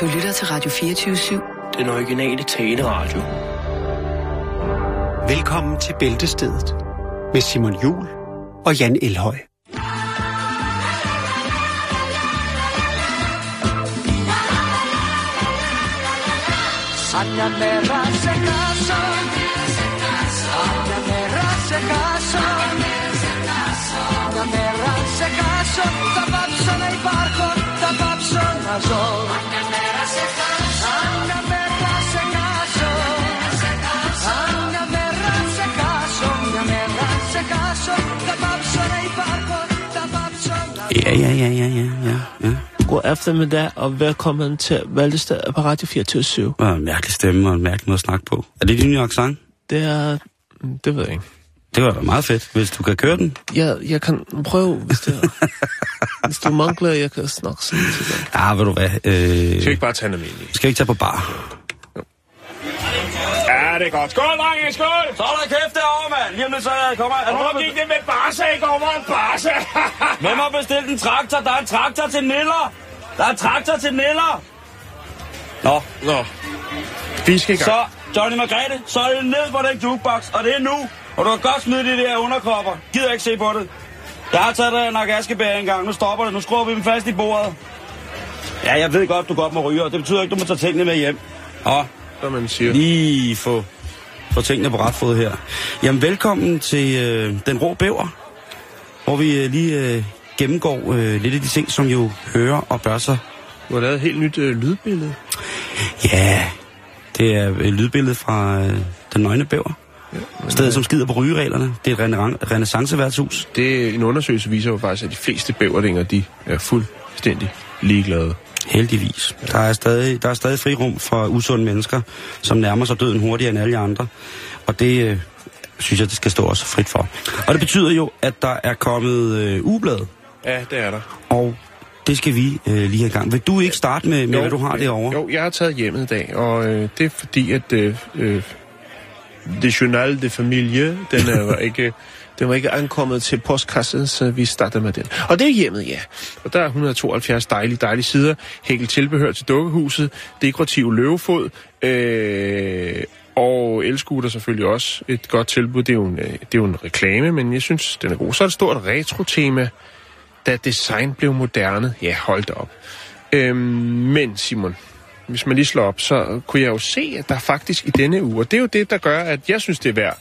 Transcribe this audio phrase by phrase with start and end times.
[0.00, 1.78] Du lytter til Radio 24-7.
[1.78, 3.20] Den originale taleradio.
[5.28, 6.74] Velkommen til Bæltestedet
[7.32, 8.06] med Simon Jul
[8.66, 9.36] og Jan Elhøj.
[17.20, 19.00] Aña me hace caso,
[20.62, 22.42] Aña me hace caso,
[24.24, 26.06] Aña me hace caso,
[27.92, 30.58] me hace caso,
[30.94, 31.60] Aña me
[31.98, 32.88] hace caso,
[34.36, 35.04] Aña me
[35.38, 37.94] hace caso, Aña me hace caso,
[38.26, 39.58] tapapso nei parco,
[39.94, 41.02] tapapso na sol.
[41.04, 42.52] Ja, ja, ja, ja, ja, ja, ja.
[42.88, 47.62] God eftermiddag, og velkommen til Valgestad på Radio 24 Og en mærkelig stemme og en
[47.62, 48.44] mærkelig måde at snakke på.
[48.60, 49.38] Er det din nye accent?
[49.70, 50.18] Det er...
[50.60, 51.24] mm, Det ved jeg ikke.
[51.76, 53.36] Det var da meget fedt, hvis du kan køre den.
[53.54, 55.46] Jeg, jeg kan prøve, hvis det er...
[56.26, 58.26] hvis du mangler, jeg kan snakke sådan til dig.
[58.34, 58.90] Ja, ved du hvad?
[59.04, 59.20] Øh,
[59.60, 60.48] Skal vi ikke bare tage en almindelig?
[60.54, 61.18] skal vi ikke tage på bar?
[63.48, 64.10] Ja, det er godt.
[64.10, 65.06] Skål, drenge, skål!
[65.16, 66.34] Så er der kæft derovre, mand!
[66.36, 67.34] Lige om lidt, så kommer jeg.
[67.36, 68.78] Hvor gik det med Barca i går?
[68.78, 69.54] Hvor Barca?
[70.24, 71.38] Hvem har bestilt en traktor?
[71.40, 72.72] Der er en traktor til Niller!
[73.16, 74.42] Der er en traktor til Niller!
[75.64, 76.24] Nå, Nå,
[77.26, 77.70] vi skal i gang.
[77.70, 77.78] så
[78.16, 80.76] Johnny Margrethe, så er det ned på den jukebox, og det er nu.
[81.16, 82.72] Og du kan godt smide de der underkropper.
[82.92, 83.68] Gider ikke se på det.
[84.32, 85.86] Jeg har taget dig en askebær engang.
[85.86, 86.34] Nu stopper det.
[86.34, 87.54] Nu skruer vi dem fast i bordet.
[88.64, 90.56] Ja, jeg ved godt, du godt må ryge, og det betyder ikke, du må tage
[90.56, 91.18] tingene med hjem.
[91.64, 91.86] Og
[92.22, 92.72] Som man siger.
[92.72, 93.64] lige få,
[94.32, 95.32] få tingene på ret fod her.
[95.82, 98.06] Jamen, velkommen til øh, Den Rå Bæver,
[99.04, 100.04] hvor vi øh, lige øh,
[100.38, 103.18] gennemgår øh, lidt af de ting, som jo hører og bør sig.
[103.68, 105.14] Du har lavet et helt nyt øh, lydbillede.
[106.12, 106.44] Ja,
[107.18, 108.76] det er et lydbillede fra øh,
[109.14, 109.72] Den Nøgne Bæver.
[110.48, 111.74] Stedet, som skider på rygereglerne.
[111.84, 113.48] Det er et rena- renaissanceværtshus.
[113.56, 118.34] Det, en undersøgelse viser jo faktisk, at de fleste bæverlinger, de er fuldstændig ligeglade.
[118.66, 119.36] Heldigvis.
[119.52, 122.00] Der er stadig, der er stadig frirum for usunde mennesker,
[122.42, 124.06] som nærmer sig døden hurtigere end alle andre.
[124.66, 125.18] Og det øh,
[125.78, 127.08] synes jeg, det skal stå også frit for.
[127.46, 129.98] Og det betyder jo, at der er kommet øh, ugeblad,
[130.44, 131.00] Ja, det er der.
[131.28, 131.56] og
[132.06, 133.32] det skal vi øh, lige have i gang.
[133.32, 135.12] Vil du ikke starte med, med hvad du har derovre?
[135.12, 138.42] Jo, jeg har taget hjemmet i dag, og øh, det er fordi, at øh, øh,
[139.62, 141.92] det Journal de Familie, den er var ikke...
[142.38, 145.04] Den var ikke ankommet til postkassen, så vi starter med den.
[145.28, 146.00] Og det er hjemmet, ja.
[146.44, 148.34] Og der er 172 dejlige, dejlige sider.
[148.64, 150.12] Hækkel tilbehør til dukkehuset.
[150.42, 151.50] Dekorativ løvefod.
[151.82, 153.02] Øh,
[153.36, 155.04] og elskuter selvfølgelig også.
[155.08, 155.82] Et godt tilbud.
[155.82, 158.16] Det er, jo en, øh, det er jo en reklame, men jeg synes, den er
[158.16, 158.32] god.
[158.32, 159.68] Så er det et stort retro-tema.
[160.46, 161.94] Da design blev moderne.
[162.02, 162.70] Ja, hold da op.
[163.32, 164.76] Øhm, men Simon,
[165.26, 168.22] hvis man lige slår op, så kunne jeg jo se, at der faktisk i denne
[168.22, 170.18] uge, og det er jo det, der gør, at jeg synes, det er værd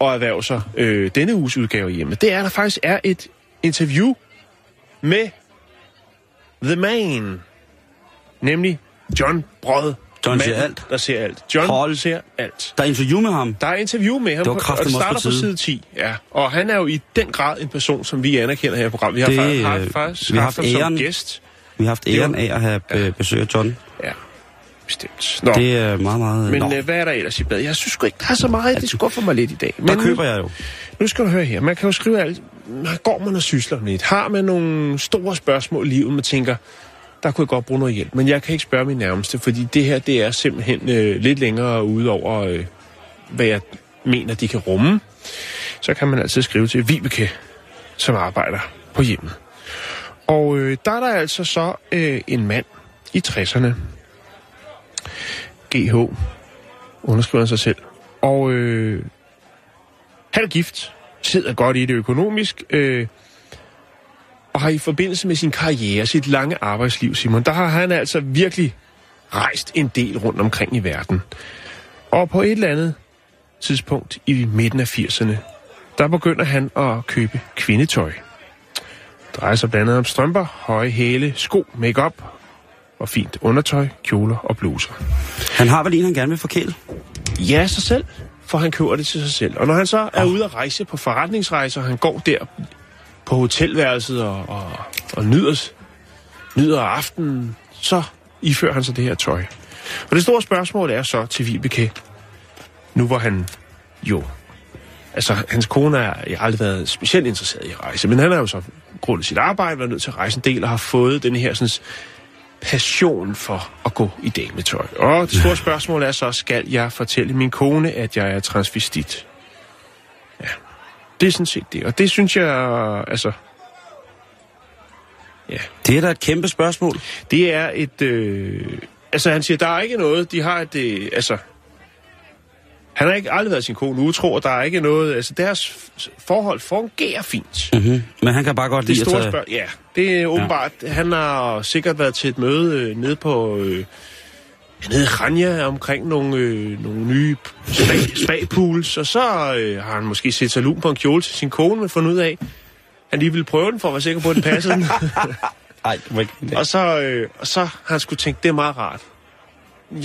[0.00, 3.26] at erhverve sig øh, denne uges udgave hjemme, det er, at der faktisk er et
[3.62, 4.14] interview
[5.00, 5.28] med
[6.62, 7.40] The Man,
[8.40, 8.78] nemlig
[9.20, 9.94] John Brod.
[10.26, 10.82] John ser alt.
[10.90, 11.44] Der ser alt.
[11.54, 11.96] John Hold.
[11.96, 12.74] ser alt.
[12.78, 13.54] Der er interview med ham.
[13.54, 15.40] Der er interview med ham, Det var på, og det starter på på tide.
[15.40, 15.82] side 10.
[15.96, 16.14] Ja.
[16.30, 19.16] Og han er jo i den grad en person, som vi anerkender her i programmet.
[19.16, 20.96] Vi har Det, faktisk, har øh, faktisk vi har haft haft som æren.
[20.96, 21.42] gæst.
[21.78, 23.76] Vi har haft æren af at have øh, besøg af John.
[24.04, 24.12] Ja,
[24.90, 25.40] bestemt.
[25.42, 25.52] Nå.
[25.52, 26.50] Det er meget, meget...
[26.50, 27.64] Men øh, hvad er der ellers i bladet?
[27.64, 28.80] Jeg synes sgu ikke, der er så meget.
[28.80, 29.74] Det skuffer mig lidt i dag.
[29.86, 30.50] der køber jeg jo.
[31.00, 31.60] Nu skal du høre her.
[31.60, 32.42] Man kan jo skrive alt.
[33.02, 34.02] Går man og sysler det?
[34.02, 36.56] Har man nogle store spørgsmål i livet, man tænker,
[37.22, 38.14] der kunne jeg godt bruge noget hjælp.
[38.14, 41.38] Men jeg kan ikke spørge min nærmeste, fordi det her, det er simpelthen øh, lidt
[41.38, 42.64] længere ude over, øh,
[43.30, 43.60] hvad jeg
[44.04, 45.00] mener, de kan rumme.
[45.80, 47.30] Så kan man altid skrive til Vibeke,
[47.96, 48.58] som arbejder
[48.94, 49.32] på hjemmet.
[50.26, 52.64] Og øh, der er der altså så øh, en mand
[53.12, 53.72] i 60'erne,
[55.74, 55.94] GH,
[57.02, 57.76] underskriver sig selv.
[58.20, 59.04] Og øh,
[60.34, 63.06] han er gift, sidder godt i det økonomisk, øh,
[64.52, 68.20] og har i forbindelse med sin karriere, sit lange arbejdsliv, Simon, der har han altså
[68.20, 68.74] virkelig
[69.34, 71.22] rejst en del rundt omkring i verden.
[72.10, 72.94] Og på et eller andet
[73.60, 75.36] tidspunkt i midten af 80'erne,
[75.98, 78.12] der begynder han at købe kvindetøj.
[79.26, 82.39] Det drejer sig blandt andet om strømper, høje hæle, sko, makeup
[83.00, 84.92] og fint undertøj, kjoler og bluser.
[85.58, 86.74] Han har vel en, han gerne vil forkæle?
[87.38, 88.04] Ja, sig selv,
[88.46, 89.54] for han køber det til sig selv.
[89.56, 92.38] Og når han så er ude at rejse på forretningsrejser, han går der
[93.24, 94.72] på hotelværelset og, og,
[95.16, 95.70] og nyder,
[96.56, 98.02] nyder aftenen, så
[98.42, 99.44] ifører han sig det her tøj.
[100.10, 101.92] Og det store spørgsmål er så til Vibeke,
[102.94, 103.46] nu hvor han
[104.02, 104.24] jo...
[105.14, 108.46] Altså, hans kone er aldrig været specielt interesseret i at rejse, men han har jo
[108.46, 108.62] så
[109.00, 111.54] grundet sit arbejde været nødt til at rejse en del og har fået den her
[111.54, 111.68] sådan,
[112.62, 114.86] passion for at gå i dametøj.
[114.96, 119.26] Og det store spørgsmål er så, skal jeg fortælle min kone, at jeg er transvestit?
[120.40, 120.48] Ja,
[121.20, 121.84] det er sådan set det.
[121.84, 123.32] Og det synes jeg, altså...
[125.50, 127.00] Ja, Det er da et kæmpe spørgsmål.
[127.30, 128.02] det er et...
[128.02, 128.78] Øh,
[129.12, 131.36] altså han siger, der er ikke noget, de har et, øh, altså,
[133.00, 135.90] han har ikke aldrig været sin kone utro, og der er ikke noget, altså deres
[136.18, 137.70] forhold fungerer fint.
[137.72, 138.02] Mm-hmm.
[138.22, 139.30] Men han kan bare godt Det lide at store tage...
[139.30, 139.64] spørgsmål, ja,
[139.96, 140.88] det er åbenbart, ja.
[140.88, 143.84] han har sikkert været til et møde øh, nede på, øh,
[144.90, 147.36] nede i Ranja omkring nogle, øh, nogle nye
[147.66, 151.34] spa, spa-pools, og så øh, har han måske set sig lun på en kjole til
[151.34, 152.46] sin kone, men fundet ud af, at
[153.10, 154.74] han lige ville prøve den, for at være sikker på, at den passede.
[155.84, 156.32] Ej, det var ikke.
[156.56, 159.00] Og så, øh, og så har han skulle tænke, det er meget rart.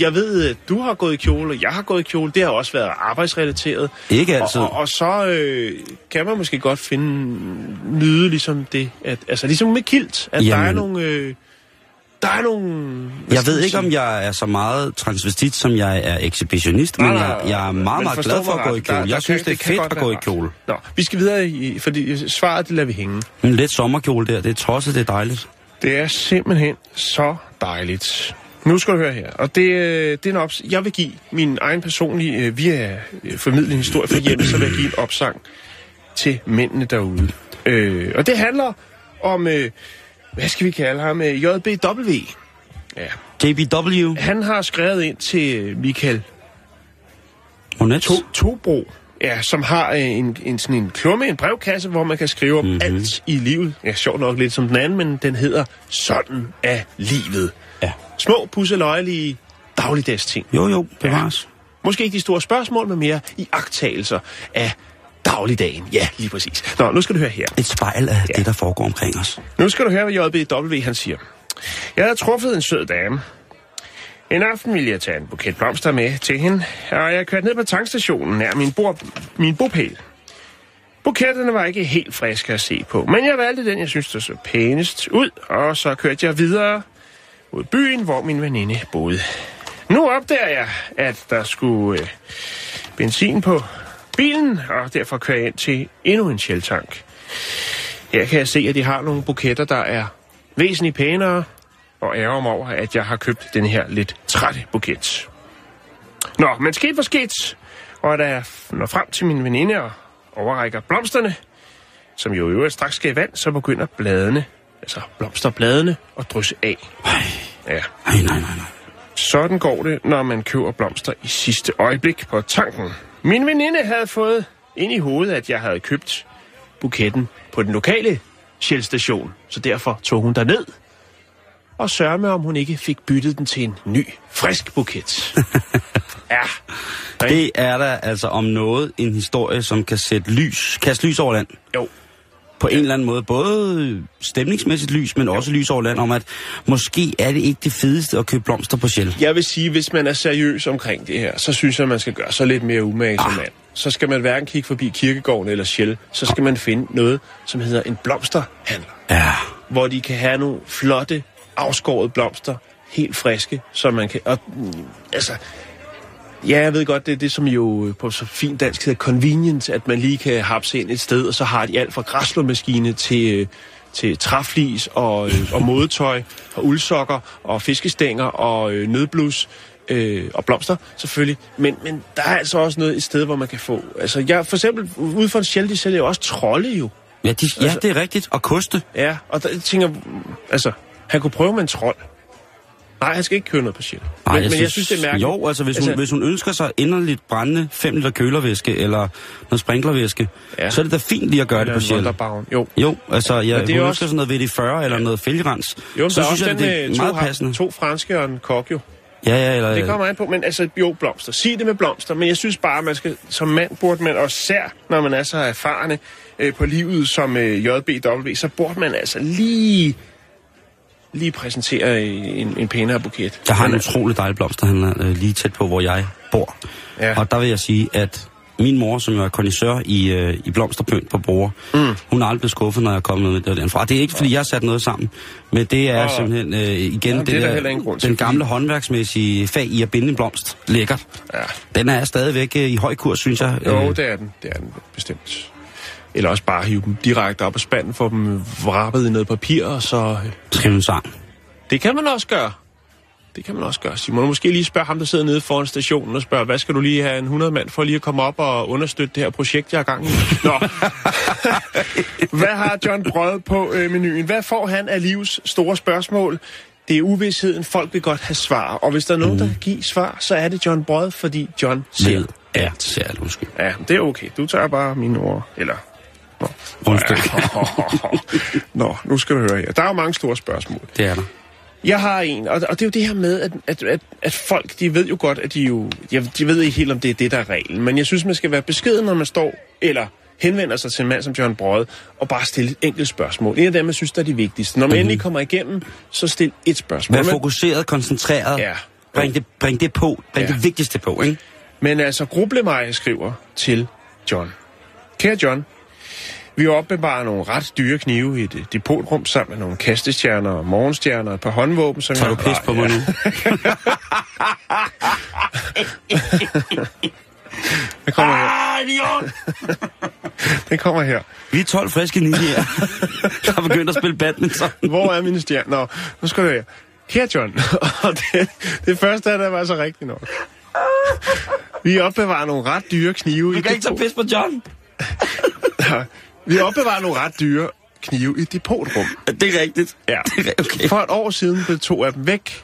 [0.00, 2.32] Jeg ved, at du har gået i kjole, og jeg har gået i kjole.
[2.34, 3.90] Det har også været arbejdsrelateret.
[4.10, 4.60] Ikke altid.
[4.60, 5.72] Og, og, og så øh,
[6.10, 7.36] kan man måske godt finde
[7.98, 10.60] nyde ligesom det, at, altså ligesom med kilt, at Jamen.
[10.64, 11.34] der er nogle, øh,
[12.22, 13.10] der er nogle...
[13.30, 17.16] Jeg ved ikke, om jeg er så meget transvestit, som jeg er ekshibitionist, men Nej,
[17.18, 18.86] jeg, nej, jeg er men meget, meget glad for at gå i ret.
[18.86, 19.08] Der- kjole.
[19.08, 20.50] der Jeg synes, kan- det er fedt at gå i kjole.
[20.68, 23.22] Nå, vi skal videre, i, fordi svaret, det lader vi hænge.
[23.42, 25.48] En let sommerkjole der, det er tosset, det er dejligt.
[25.82, 28.34] Det er simpelthen så dejligt.
[28.66, 31.12] Nu skal du høre her, og det, øh, det er en ops- Jeg vil give
[31.30, 34.98] min egen personlige, øh, via øh, formidling historie for hjemme, så vil jeg give en
[34.98, 35.40] opsang
[36.16, 37.28] til mændene derude.
[37.66, 38.72] Øh, og det handler
[39.22, 39.70] om, øh,
[40.32, 42.10] hvad skal vi kalde ham, JBW.
[42.96, 43.06] Ja.
[43.44, 46.22] JBW, Han har skrevet ind til Michael
[47.80, 48.06] Monets.
[48.06, 48.92] to, Tobro,
[49.22, 52.64] ja, som har en, en, sådan en klumme, en brevkasse, hvor man kan skrive om
[52.64, 52.72] Mhm.
[52.74, 52.94] mm-hmm.
[52.96, 53.74] alt i livet.
[53.84, 57.52] Ja, sjovt nok lidt som den anden, men den hedder Sådan er livet.
[58.16, 58.22] Ja.
[58.22, 59.36] Små, pusseløjelige
[59.76, 60.46] dagligdags ting.
[60.52, 61.48] Jo, jo, bevares.
[61.84, 64.18] Måske ikke de store spørgsmål, men mere i agtagelser
[64.54, 64.72] af
[65.24, 65.88] dagligdagen.
[65.92, 66.78] Ja, lige præcis.
[66.78, 67.46] Nå, nu skal du høre her.
[67.58, 69.40] Et spejl af det, der foregår omkring os.
[69.58, 71.16] Nu skal du høre, hvad JBW han siger.
[71.96, 73.20] Jeg havde truffet en sød dame.
[74.30, 77.54] En aften ville jeg tage en buket blomster med til hende, og jeg kørte ned
[77.54, 79.00] på tankstationen nær min, bord,
[79.36, 79.98] min bopæl.
[81.04, 84.18] Buketterne var ikke helt friske at se på, men jeg valgte den, jeg synes, der
[84.18, 86.82] så pænest ud, og så kørte jeg videre
[87.56, 89.18] mod byen, hvor min veninde boede.
[89.88, 90.68] Nu opdager jeg,
[90.98, 92.08] at der skulle øh,
[92.96, 93.60] benzin på
[94.16, 97.04] bilen, og derfor kører jeg ind til endnu en Shell-tank.
[98.12, 100.06] Her kan jeg se, at de har nogle buketter, der er
[100.56, 101.44] væsentligt pænere,
[102.00, 105.28] og ærger mig over, at jeg har købt den her lidt trætte buket.
[106.38, 107.58] Nå, men skidt for skidt,
[108.02, 109.90] og da jeg når frem til min veninde og
[110.36, 111.34] overrækker blomsterne,
[112.16, 114.44] som jo i øvrigt straks skal i vand, så begynder bladene,
[114.82, 116.76] altså blomsterbladene, at drysse af.
[117.04, 117.12] Ej,
[117.68, 118.66] Ja, nej, nej, nej, nej.
[119.14, 122.90] sådan går det, når man køber blomster i sidste øjeblik på tanken.
[123.22, 124.44] Min veninde havde fået
[124.76, 126.26] ind i hovedet, at jeg havde købt
[126.80, 128.20] buketten på den lokale
[128.60, 130.66] Shell-station, så derfor tog hun ned
[131.78, 135.34] og sørge med, om hun ikke fik byttet den til en ny, frisk buket.
[136.30, 136.40] ja,
[137.20, 141.34] Det er der altså om noget en historie, som kan sætte lys, kaste lys over
[141.34, 141.46] land.
[141.74, 141.88] jo.
[142.58, 143.22] På en eller anden måde.
[143.22, 146.22] Både stemningsmæssigt lys, men også lys over land om, at
[146.66, 149.16] måske er det ikke det fedeste at købe blomster på Shell.
[149.20, 152.12] Jeg vil sige, hvis man er seriøs omkring det her, så synes jeg, man skal
[152.12, 153.48] gøre sig lidt mere umage som mand.
[153.74, 157.60] Så skal man hverken kigge forbi kirkegården eller Shell, så skal man finde noget, som
[157.60, 158.90] hedder en blomsterhandler.
[159.10, 159.32] Ja.
[159.68, 161.22] hvor de kan have nogle flotte,
[161.56, 162.54] afskårede blomster,
[162.90, 164.20] helt friske, så man kan...
[164.24, 164.72] Og, mm,
[165.12, 165.32] altså,
[166.48, 169.74] ja, jeg ved godt, det er det, som jo på så fint dansk hedder convenience,
[169.74, 172.92] at man lige kan hapse ind et sted, og så har de alt fra græslåmaskine
[172.92, 173.46] til, øh,
[173.92, 176.22] til træflis og, øh, og modetøj,
[176.54, 179.48] og uldsokker og fiskestænger og øh, nødblus.
[179.88, 181.36] Øh, og blomster, selvfølgelig.
[181.56, 183.84] Men, men der er altså også noget et sted, hvor man kan få...
[184.00, 186.88] Altså, jeg, for eksempel, ude for en Shell, de sælger jo også trolde jo.
[187.24, 188.28] Ja, de, ja, det er rigtigt.
[188.30, 188.82] Og koste.
[188.94, 189.88] Ja, og der jeg tænker,
[190.50, 190.72] altså,
[191.06, 191.96] han kunne prøve med en trold.
[193.00, 194.00] Nej, han skal ikke køre noget på shit.
[194.26, 195.22] Ej, men, men jeg synes, det er mærkeligt.
[195.28, 199.08] Jo, altså hvis, hun, Altså- hvis hun ønsker sig inderligt brændende 5 liter kølervæske eller
[199.50, 200.64] noget sprinklervæske, Ja.
[200.64, 200.70] ja.
[200.70, 201.94] så er det da fint lige at gøre det på.
[201.94, 202.46] Wonderbaum.
[202.52, 202.66] Jo.
[202.76, 204.30] Jo, altså jeg, det er hun ønsker også- sådan noget
[204.80, 205.76] VD40 eller noget fælgerens.
[205.98, 207.52] Jo, så er synes jeg, det er to, meget passende.
[207.52, 208.78] to franske og en kok jo.
[209.26, 209.74] Ja, ja, eller...
[209.74, 211.32] Det kommer an på, men altså, jo, blomster.
[211.32, 214.26] Sig det med blomster, men jeg synes bare, man skal, som mand burde man, og
[214.26, 215.98] især når man er så erfarne
[216.38, 219.96] øh, på livet som øh, JBW, så burde man altså lige,
[221.16, 223.40] lige præsentere en, en pænere buket.
[223.48, 226.56] Jeg har en utrolig dejlig blomsterhandler øh, lige tæt på, hvor jeg bor.
[227.00, 227.18] Ja.
[227.20, 230.50] Og der vil jeg sige, at min mor, som jo er kondisør i, øh, i
[230.50, 231.96] blomsterpynt på Borger, mm.
[232.10, 233.84] hun er aldrig blevet skuffet, når jeg er kommet med det derfra.
[233.84, 235.10] Det er ikke, fordi jeg har sat noget sammen,
[235.52, 236.10] men det er Åh.
[236.16, 239.64] simpelthen øh, igen Ja, det, det er der der, til, den fordi- gamle håndværksmæssige fag
[239.64, 240.56] i at binde en blomst.
[240.68, 241.06] Lækkert.
[241.34, 241.38] Ja.
[241.74, 243.58] Den er stadigvæk øh, i høj kurs, synes jeg.
[243.66, 244.30] Jo, Øh, det er den.
[244.42, 245.50] Det er den bestemt.
[246.16, 249.64] Eller også bare hive dem direkte op af spanden, få dem vrappet i noget papir,
[249.66, 250.18] og så...
[250.24, 251.14] øh, Skriv en sang.
[251.70, 252.52] Det kan man også gøre.
[253.36, 253.96] Det kan man også gøre.
[253.96, 256.74] Simon, du måske lige spørge ham, der sidder nede foran stationen og spørge, hvad skal
[256.74, 259.30] du lige have en 100 mand for lige at komme op og understøtte det her
[259.30, 260.08] projekt, jeg har gang i?
[260.44, 260.58] Nå.
[262.38, 264.24] hvad har John Brød på øh, menuen?
[264.24, 266.38] Hvad får han af livs store spørgsmål?
[266.88, 267.64] Det er uvidsheden.
[267.64, 268.74] Folk vil godt have svar.
[268.74, 269.38] Og hvis der er nogen, mm.
[269.38, 271.84] der kan give svar, så er det John Brød, fordi John
[272.54, 272.82] alt.
[272.82, 273.48] Ser alt, undskyld.
[273.58, 274.28] Ja, det er okay.
[274.36, 275.48] Du tager bare mine ord.
[275.56, 275.74] Eller...
[276.40, 276.48] Nå.
[276.86, 277.18] Undskyld.
[278.80, 279.72] Nå, nu skal du høre her.
[279.72, 280.80] Der er jo mange store spørgsmål.
[280.96, 281.22] Det er der.
[281.84, 284.32] Jeg har en, og, og det er jo det her med, at, at, at, at
[284.34, 285.90] folk, de ved jo godt, at de jo...
[286.12, 287.82] Jeg, de ved ikke helt, om det er det, der er reglen.
[287.82, 290.06] Men jeg synes, man skal være beskeden, når man står, eller
[290.38, 291.86] henvender sig til en mand som John Brød,
[292.20, 293.58] og bare stille et enkelt spørgsmål.
[293.58, 294.78] En af dem, jeg synes, der er de vigtigste.
[294.78, 295.00] Når man mm-hmm.
[295.00, 297.18] endelig kommer igennem, så stil et spørgsmål.
[297.18, 298.58] Vær fokuseret, koncentreret.
[298.58, 298.72] Ja.
[299.14, 300.22] Bring det, bring det på.
[300.32, 300.52] Bring Ja.
[300.54, 301.38] det vigtigste på, ikke?
[301.80, 303.86] Men altså, Grublemej skriver til
[304.32, 304.52] John.
[305.18, 305.64] Kære John,
[306.56, 311.30] vi opbevarer nogle ret dyre knive i et depotrum sammen med nogle kastestjerner og morgenstjerner
[311.30, 313.00] og et par håndvåben, som Tager du jeg pis på mig nu?
[318.06, 318.48] Det kommer her.
[318.48, 319.30] Ah, idiot!
[320.70, 321.20] Det kommer her.
[321.52, 322.64] Vi er 12 friske ninjaer,
[323.46, 324.70] der har begyndt at spille badminton.
[324.82, 325.70] Hvor er mine stjerner?
[325.70, 325.86] Nå,
[326.22, 326.62] nu skal du høre.
[327.08, 327.58] Kære John,
[328.02, 328.48] og det,
[328.86, 330.28] det første af det var så rigtigt nok.
[331.84, 334.62] Vi opbevarer nogle ret dyre knive i Du kan ikke tage pis på John.
[336.46, 337.68] Vi opbevarer nogle ret dyre
[338.02, 339.04] knive i et depotrum.
[339.40, 339.96] Det er rigtigt.
[340.08, 340.18] Ja.
[340.36, 340.88] Det er okay.
[340.88, 342.62] For et år siden blev to af dem væk.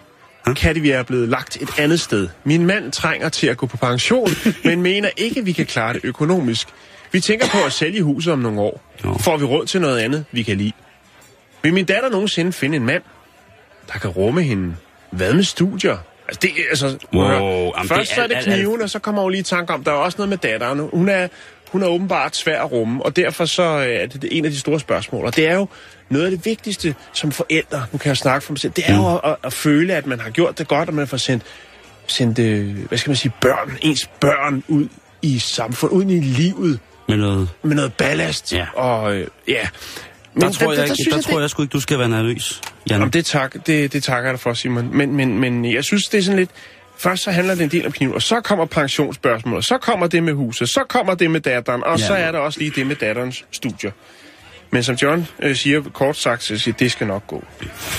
[0.57, 2.29] Kan de være blevet lagt et andet sted.
[2.45, 4.29] Min mand trænger til at gå på pension,
[4.65, 6.69] men mener ikke, at vi kan klare det økonomisk.
[7.13, 8.83] Vi tænker på at sælge huset om nogle år.
[9.05, 9.19] Nå.
[9.19, 10.73] Får vi råd til noget andet, vi kan lide.
[11.63, 13.03] Vil min datter nogensinde finde en mand,
[13.93, 14.75] der kan rumme hende?
[15.11, 15.97] Hvad med studier?
[16.29, 19.23] Altså, det, er- altså, Wow, Først det så er er det kniven, og så kommer
[19.23, 20.89] hun lige i tanke om, der er også noget med datteren.
[20.93, 21.29] Hun er,
[21.73, 24.59] hun er åbenbart svær at rumme, og derfor så øh, er det en af de
[24.59, 25.25] store spørgsmål.
[25.25, 25.69] Og det er jo
[26.11, 28.97] noget af det vigtigste som forældre, nu kan jeg snakke for mig selv, det er
[28.97, 31.43] jo at, at føle, at man har gjort det godt, og man får sendt,
[32.07, 34.89] sendt øh, hvad skal man sige, børn, ens børn ud
[35.23, 37.49] i samfundet, ud i livet Med noget...
[37.63, 38.53] med noget ballast.
[38.53, 38.67] Ja.
[38.75, 39.69] Og øh, ja.
[40.35, 42.61] Men Der tror, jeg, ikke, synes der tror jeg sgu ikke, du skal være nervøs,
[42.91, 42.99] Jan.
[42.99, 44.97] Jamen, det, tak, det, det takker jeg dig for, Simon.
[44.97, 46.51] Men, men, men jeg synes, det er sådan lidt...
[47.03, 50.07] Først så handler det en del om kniven, og så kommer pensionsspørgsmål, og så kommer
[50.07, 52.07] det med huset, så kommer det med datteren, og Ja.
[52.07, 53.91] så er der også lige det med datterens studier.
[54.71, 57.45] Men som John øh, siger, kort sagt, så siger, det skal nok gå.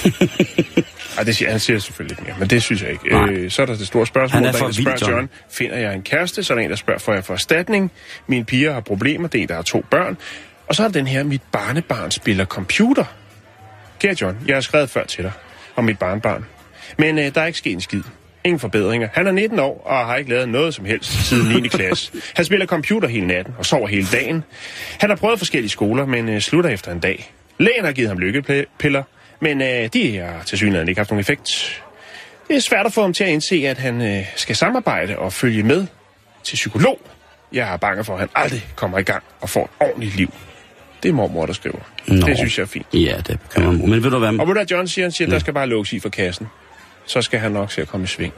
[1.18, 3.10] Ej, det siger, han siger selvfølgelig ikke mere, men det synes jeg ikke.
[3.10, 3.30] Nej.
[3.30, 5.12] Øh, så er der det store spørgsmål, Han er der for en, der spørger John.
[5.14, 6.44] John, finder jeg en kæreste?
[6.44, 7.92] Så er der en, der spørger, får jeg for erstatning?
[8.28, 10.18] Mine piger har problemer, det er en, der har to børn.
[10.68, 13.06] Og så er der den her, mit barnebarn spiller computer.
[14.00, 15.32] Kære John, jeg har skrevet før til dig
[15.76, 16.46] om mit barnbarn.
[16.98, 18.04] Men øh, der er ikke sket en skid.
[18.46, 19.08] Ingen forbedringer.
[19.14, 21.68] Han er 19 år og har ikke lavet noget som helst siden 9.
[21.68, 22.12] klasse.
[22.36, 24.44] Han spiller computer hele natten og sover hele dagen.
[25.00, 27.34] Han har prøvet forskellige skoler, men øh, slutter efter en dag.
[27.60, 29.04] Lægen har givet ham lykkepiller,
[29.42, 31.82] men øh, de har til synligheden ikke haft nogen effekt.
[32.48, 35.34] Det er svært at få ham til at indse, at han øh, skal samarbejde og
[35.34, 35.88] følge med
[36.44, 37.00] til psykolog.
[37.54, 40.34] Jeg er bange for, at han aldrig kommer i gang og får et ordentligt liv.
[41.04, 41.80] Det er mormor, der skriver.
[42.08, 42.28] Nå.
[42.28, 42.86] Det synes jeg er fint.
[42.94, 43.90] Ja, det bekymrer mig.
[43.90, 44.40] Men ved du hvad?
[44.40, 45.06] Og ved du, John siger?
[45.06, 46.48] Han siger, at der skal bare lukkes i for kassen.
[47.06, 48.34] Så skal han nok se at komme i sving.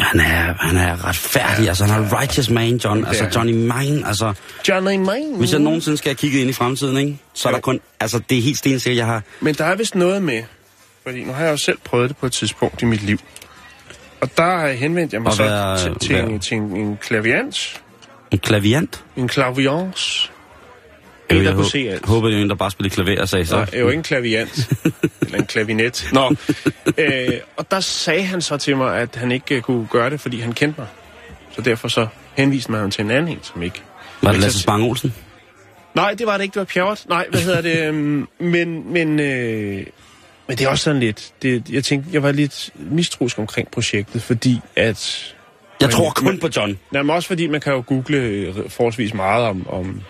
[0.00, 3.06] Han er, han er retfærdig, altså han er righteous man, John.
[3.06, 3.32] Altså han.
[3.32, 4.34] Johnny Mine, altså...
[4.68, 5.36] Johnny Mine.
[5.36, 7.18] Hvis jeg nogensinde skal have kigget ind i fremtiden, ikke?
[7.34, 7.80] Så er der kun...
[8.00, 9.22] Altså, det er helt stensikkert, jeg har...
[9.40, 10.42] Men der er vist noget med,
[11.02, 13.18] fordi nu har jeg jo selv prøvet det på et tidspunkt i mit liv.
[14.20, 17.82] Og der henvendte jeg mig så til, til, en, til en, en klaviant.
[18.30, 19.04] En klaviant.
[19.16, 20.30] En klaviance.
[21.30, 22.06] En, Jeg hå- se alt.
[22.06, 23.56] håber, det er en, der bare spiller klaver og sagde så.
[23.56, 24.72] Nej, jo ikke klaviant.
[25.20, 26.08] eller en klavinet.
[26.12, 26.34] Nå.
[26.98, 30.20] øh, og der sagde han så til mig, at han ikke øh, kunne gøre det,
[30.20, 30.88] fordi han kendte mig.
[31.56, 33.82] Så derfor så henviste man ham til en anden en, som ikke...
[34.22, 35.14] Var det Lasse Spang Olsen?
[35.94, 36.52] Nej, det var det ikke.
[36.54, 37.04] Det var Pjavert.
[37.08, 37.78] Nej, hvad hedder det?
[37.88, 39.86] øhm, men, men, øh,
[40.48, 41.32] men det er også sådan lidt...
[41.42, 45.34] Det, jeg tænkte, jeg var lidt mistroisk omkring projektet, fordi at...
[45.80, 46.78] Jeg tror kun men- på John.
[46.90, 50.02] Nej, men også fordi man kan jo google øh, forholdsvis meget om, om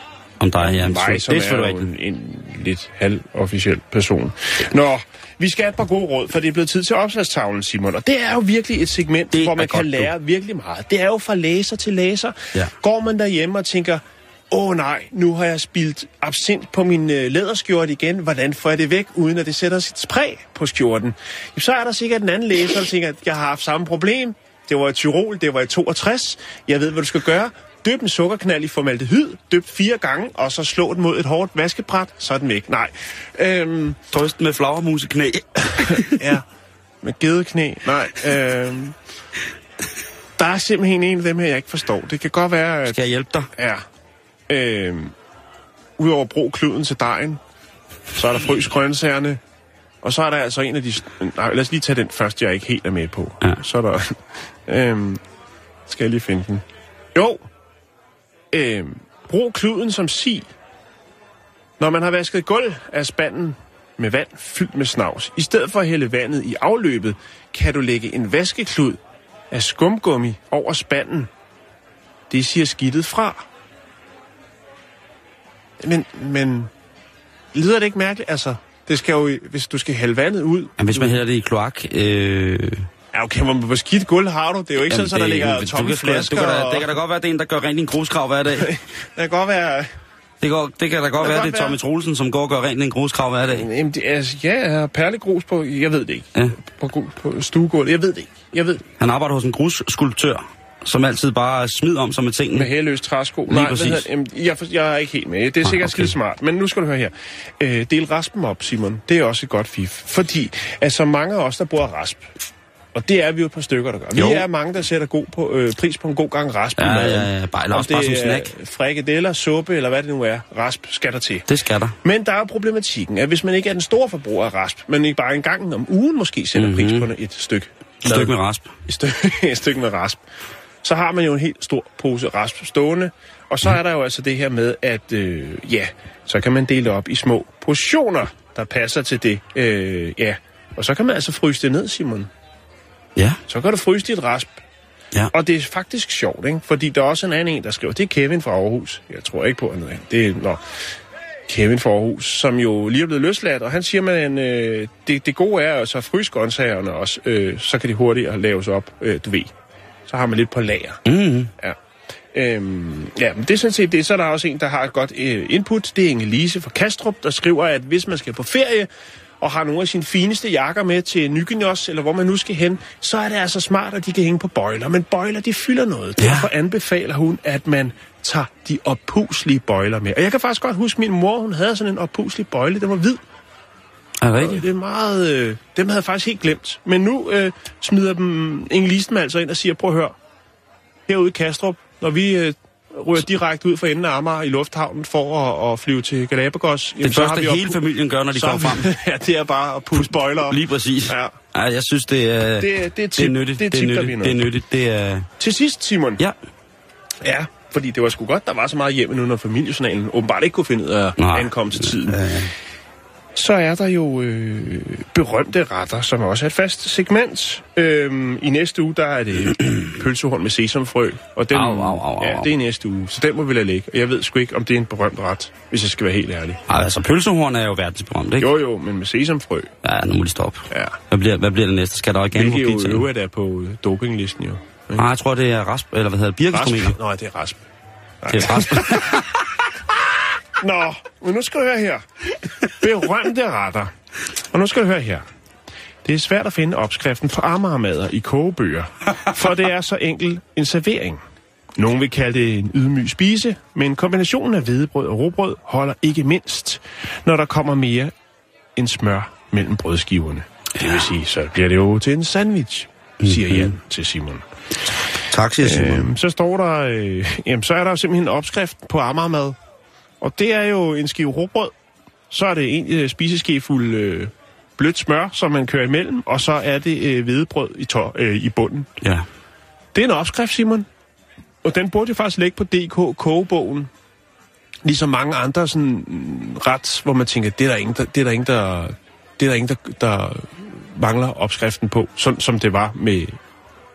[0.43, 0.89] Om dig, ja.
[0.89, 4.33] mig, det som er er, selvfølgelig jo en, en lidt halvofficiel person.
[4.73, 4.99] Nå,
[5.39, 7.95] vi skal have et par gode råd, for det er blevet tid til opslagstavlen, Simon.
[7.95, 9.91] Og det er jo virkelig et segment, Det hvor er man kan godt, du.
[9.91, 10.91] lære virkelig meget.
[10.91, 12.33] Det er jo fra læser til læser.
[12.55, 12.67] Ja.
[12.83, 13.99] Går man derhjemme og tænker,
[14.51, 18.19] åh oh, nej, nu har jeg spildt absint på min øh, læderskjorte igen.
[18.19, 21.15] Hvordan får jeg det væk, uden at det sætter sit spræg på skjorten?
[21.51, 23.87] Jamen, så er der sikkert en anden læser, der tænker, at jeg har haft samme
[23.87, 24.35] problem.
[24.69, 26.39] Det var i Tyrol, det var i 62.
[26.69, 27.51] Jeg ved, hvad du skal gøre.
[27.85, 31.53] Døb en sukkerknald i formaldehyd, døb fire gange, og så slå den mod et hårdt
[31.55, 32.69] vaskebræt, så er den væk.
[32.69, 32.91] Nej.
[33.39, 35.31] Øhm, Trøst med flagermus i knæ.
[36.21, 36.39] ja,
[37.03, 37.75] med gedeknæ.
[37.87, 38.09] Nej.
[38.27, 38.95] Øhm,
[40.39, 42.01] der er simpelthen en af dem her, jeg ikke forstår.
[42.01, 43.43] Det kan godt være, at Skal jeg hjælpe dig?
[43.59, 43.75] Ja.
[44.51, 45.11] Øhm,
[45.99, 47.39] Udover brug kluden til dejen,
[48.05, 49.39] så er der frys grøntsagerne,
[50.03, 50.93] og så er der altså en af de...
[51.37, 53.33] Nej, lad os lige tage den først, jeg ikke helt er med på.
[53.43, 53.55] Ja.
[53.63, 54.01] Så er der...
[54.79, 55.17] øhm,
[55.87, 56.61] skal jeg lige finde den?
[57.17, 57.39] Jo.
[58.53, 58.85] Øh,
[59.29, 60.43] brug kluden som si.
[61.81, 63.57] Når man har vasket gulv af spanden
[63.97, 65.33] med vand fyldt med snavs.
[65.37, 67.17] I stedet for at hælde vandet i afløbet,
[67.55, 68.97] kan du lægge en vaskeklud
[69.51, 71.29] af skumgummi over spanden.
[72.33, 73.45] Det siger skidtet fra.
[75.85, 76.65] Men, men
[77.55, 78.31] lyder det ikke mærkeligt?
[78.31, 78.55] Altså,
[78.89, 80.69] det skal jo, hvis du skal hælde vandet ud...
[80.77, 81.85] Men hvis man hælder det i kloak...
[81.93, 82.73] Øh,
[83.15, 84.61] Ja, okay, hvor, hvor skidt gulv har du?
[84.61, 86.37] Det er jo ikke jamen, sådan, at der ligger tomme flasker.
[86.37, 87.81] Du kan da, det kan da godt være, det er en, der gør rent i
[87.81, 88.59] en gruskrav hver dag.
[88.59, 88.79] det
[89.17, 89.85] kan godt være...
[90.43, 91.79] Det, går, det kan da godt kan være, godt det er Tommy.
[91.79, 93.59] Troelsen, som går og gør rent i en gruskrav hver dag.
[93.59, 95.63] Jamen, det altså, ja, jeg har perlegrus på...
[95.65, 96.27] Jeg ved det ikke.
[96.37, 96.49] Ja.
[96.81, 97.93] På, gu- på stuegulvet.
[97.93, 98.31] Jeg ved det ikke.
[98.55, 98.83] Jeg ved det.
[98.99, 100.55] Han arbejder hos en grusskulptør,
[100.85, 102.65] som altid bare smider om sig med Med tingene.
[102.65, 103.45] hæløs træsko.
[103.45, 103.89] Lige Nej, præcis.
[103.89, 105.39] hvad jamen, jeg, jeg er ikke helt med.
[105.39, 105.77] Det er sikkert okay.
[105.83, 105.89] okay.
[105.89, 106.43] skide smart.
[106.43, 107.09] Men nu skal du høre her.
[107.61, 109.03] Øh, del raspen op, Simon.
[109.09, 110.03] Det er også et godt fif.
[110.07, 110.51] Fordi
[110.81, 112.19] altså, mange af os, der bruger rasp,
[112.95, 114.07] og det er vi jo et par stykker, der gør.
[114.19, 114.27] Jo.
[114.29, 116.81] Vi er mange, der sætter god på, øh, pris på en god gang rasp.
[116.81, 117.11] i Ja, maden.
[117.11, 117.47] ja, ja.
[117.47, 118.61] Bare, eller også bare som snack.
[118.61, 120.39] er frikadeller, suppe eller hvad det nu er.
[120.57, 121.43] Rasp skal der til.
[121.49, 121.89] Det skal der.
[122.03, 125.05] Men der er problematikken, at hvis man ikke er den store forbruger af rasp, men
[125.05, 126.89] ikke bare en gang om ugen måske sætter mm-hmm.
[126.89, 127.67] pris på et stykke,
[128.05, 128.63] Et stykke med rasp.
[128.89, 129.15] et, stykke,
[129.51, 130.19] et stykke med rasp,
[130.83, 133.11] så har man jo en helt stor pose rasp stående.
[133.51, 135.87] Og så er der jo altså det her med, at øh, ja,
[136.25, 139.41] så kan man dele det op i små portioner, der passer til det.
[139.57, 140.35] Øh, ja,
[140.77, 142.27] og så kan man altså fryse det ned, Simon.
[143.17, 143.33] Ja.
[143.47, 144.49] Så kan du fryse dit rasp.
[145.15, 145.27] Ja.
[145.33, 146.61] Og det er faktisk sjovt, ikke?
[146.63, 149.03] Fordi der er også en anden en, der skriver, det er Kevin fra Aarhus.
[149.11, 149.99] Jeg tror ikke på, andet.
[150.11, 150.57] Det er, nå,
[151.49, 155.27] Kevin fra Aarhus, som jo lige er blevet løsladt, og han siger, at øh, det,
[155.27, 159.21] det gode er at fryse grøntsagerne også, øh, så kan de hurtigere laves op, øh,
[159.25, 159.45] du ved.
[160.07, 160.93] Så har man lidt på lager.
[161.07, 161.49] Mm.
[161.65, 161.73] Ja.
[162.37, 164.07] Øhm, ja, men det er sådan set det.
[164.07, 165.93] Så er der også en, der har et godt øh, input.
[165.97, 168.87] Det er Inge-Lise fra Kastrup, der skriver, at hvis man skal på ferie,
[169.43, 172.55] og har nogle af sine fineste jakker med til Nygenos, eller hvor man nu skal
[172.55, 174.89] hen, så er det altså smart, at de kan hænge på bøjler.
[174.89, 176.15] Men bøjler, de fylder noget.
[176.19, 176.25] Ja.
[176.25, 180.13] Derfor anbefaler hun, at man tager de oppuslige bøjler med.
[180.17, 182.81] Og jeg kan faktisk godt huske, at min mor, hun havde sådan en oppuslig bøjle.
[182.81, 183.17] Den var hvid.
[184.23, 184.63] Er det rigtigt?
[184.63, 185.31] det er meget...
[185.31, 186.81] Øh, dem havde jeg faktisk helt glemt.
[186.85, 190.11] Men nu øh, smider dem Inge-Lisen altså ind og siger, prøv at høre.
[191.09, 192.53] Herude i Kastrup, når vi øh,
[192.97, 196.95] rører direkte ud for enden af Amager i lufthavnen for at, at flyve til Galapagos...
[196.99, 198.95] Det så har første, vi hele familien gør, når de kommer frem.
[199.13, 200.55] ja, det er bare at bøjler op.
[200.55, 201.11] Lige præcis.
[201.13, 201.23] Ja.
[201.57, 203.59] Ja, jeg synes, det er, Det, det er det er tip, nyttigt.
[203.59, 204.25] det er, Det er tip, nyttigt.
[204.25, 204.65] Det er nyttigt.
[204.73, 205.21] Det er...
[205.39, 206.17] Til sidst, Simon.
[206.21, 206.31] Ja.
[207.25, 210.43] Ja, fordi det var sgu godt, der var så meget hjemme nu, når familiejournalen åbenbart
[210.45, 212.11] ikke kunne finde ud af at ankomme til tiden.
[212.15, 212.29] Ja.
[213.35, 214.83] Så er der jo øh,
[215.15, 217.65] berømte retter, som også er et fast segment.
[217.77, 219.57] Øhm, I næste uge, der er det
[220.03, 221.11] pølsehorn med sesamfrø.
[221.37, 223.43] Og den, Au, au, au, au, Ja, det er i næste uge, så den må
[223.43, 223.91] vi lade ligge.
[223.93, 226.15] Og jeg ved sgu ikke, om det er en berømt ret, hvis jeg skal være
[226.15, 226.59] helt ærlig.
[226.71, 228.49] Ej, altså, pølsehorn er jo verdensberømt, ikke?
[228.49, 230.61] Jo, jo, men med sesamfrø, Ja, nu må de stoppe.
[230.77, 230.85] ja.
[231.09, 231.97] Hvad bliver, hvad bliver det næste?
[231.97, 234.53] Skal der igen på Hvilket jo øvrigt er på øh, dopinglisten jo.
[234.97, 236.73] Nej, jeg tror, det er rasp, eller hvad hedder det, Rasp.
[236.99, 237.57] Nej, det er rasp.
[238.33, 238.73] Det er rasp.
[240.65, 241.99] Nå, men nu skal du høre her.
[242.83, 243.87] Berømte retter.
[244.53, 245.21] Og nu skal du høre her.
[246.07, 248.83] Det er svært at finde opskriften på Amagermader i kogebøger,
[249.35, 251.21] for det er så enkel en servering.
[251.77, 256.25] Nogle vil kalde det en ydmyg spise, men kombinationen af hvedebrød og råbrød holder ikke
[256.25, 256.81] mindst,
[257.25, 258.11] når der kommer mere
[258.77, 260.43] end smør mellem brødskiverne.
[260.73, 262.89] Det vil sige, så bliver det jo til en sandwich,
[263.25, 264.43] siger Jan til Simon.
[265.31, 265.99] tak, siger Simon.
[265.99, 269.53] Øhm, så står der, øh, jamen, så er der jo simpelthen en opskrift på Amagermad.
[270.21, 271.69] Og det er jo en skive råbrød.
[272.33, 274.27] Så er det en øh, spiseskefuld øh,
[274.77, 276.23] blødt smør, som man kører imellem.
[276.27, 278.87] Og så er det øh, hvedebrød i, tår, øh, i bunden.
[279.05, 279.19] Ja.
[279.97, 280.87] Det er en opskrift, Simon.
[281.65, 283.89] Og den burde jo faktisk ligge på DK Kogebogen.
[284.83, 288.21] Ligesom mange andre sådan mm, ret, hvor man tænker, det er der ingen, der, det
[288.21, 288.87] er der ingen, der,
[289.41, 290.41] det er der, ingen, der, der
[291.01, 292.09] mangler opskriften på.
[292.17, 293.27] Sådan som det var med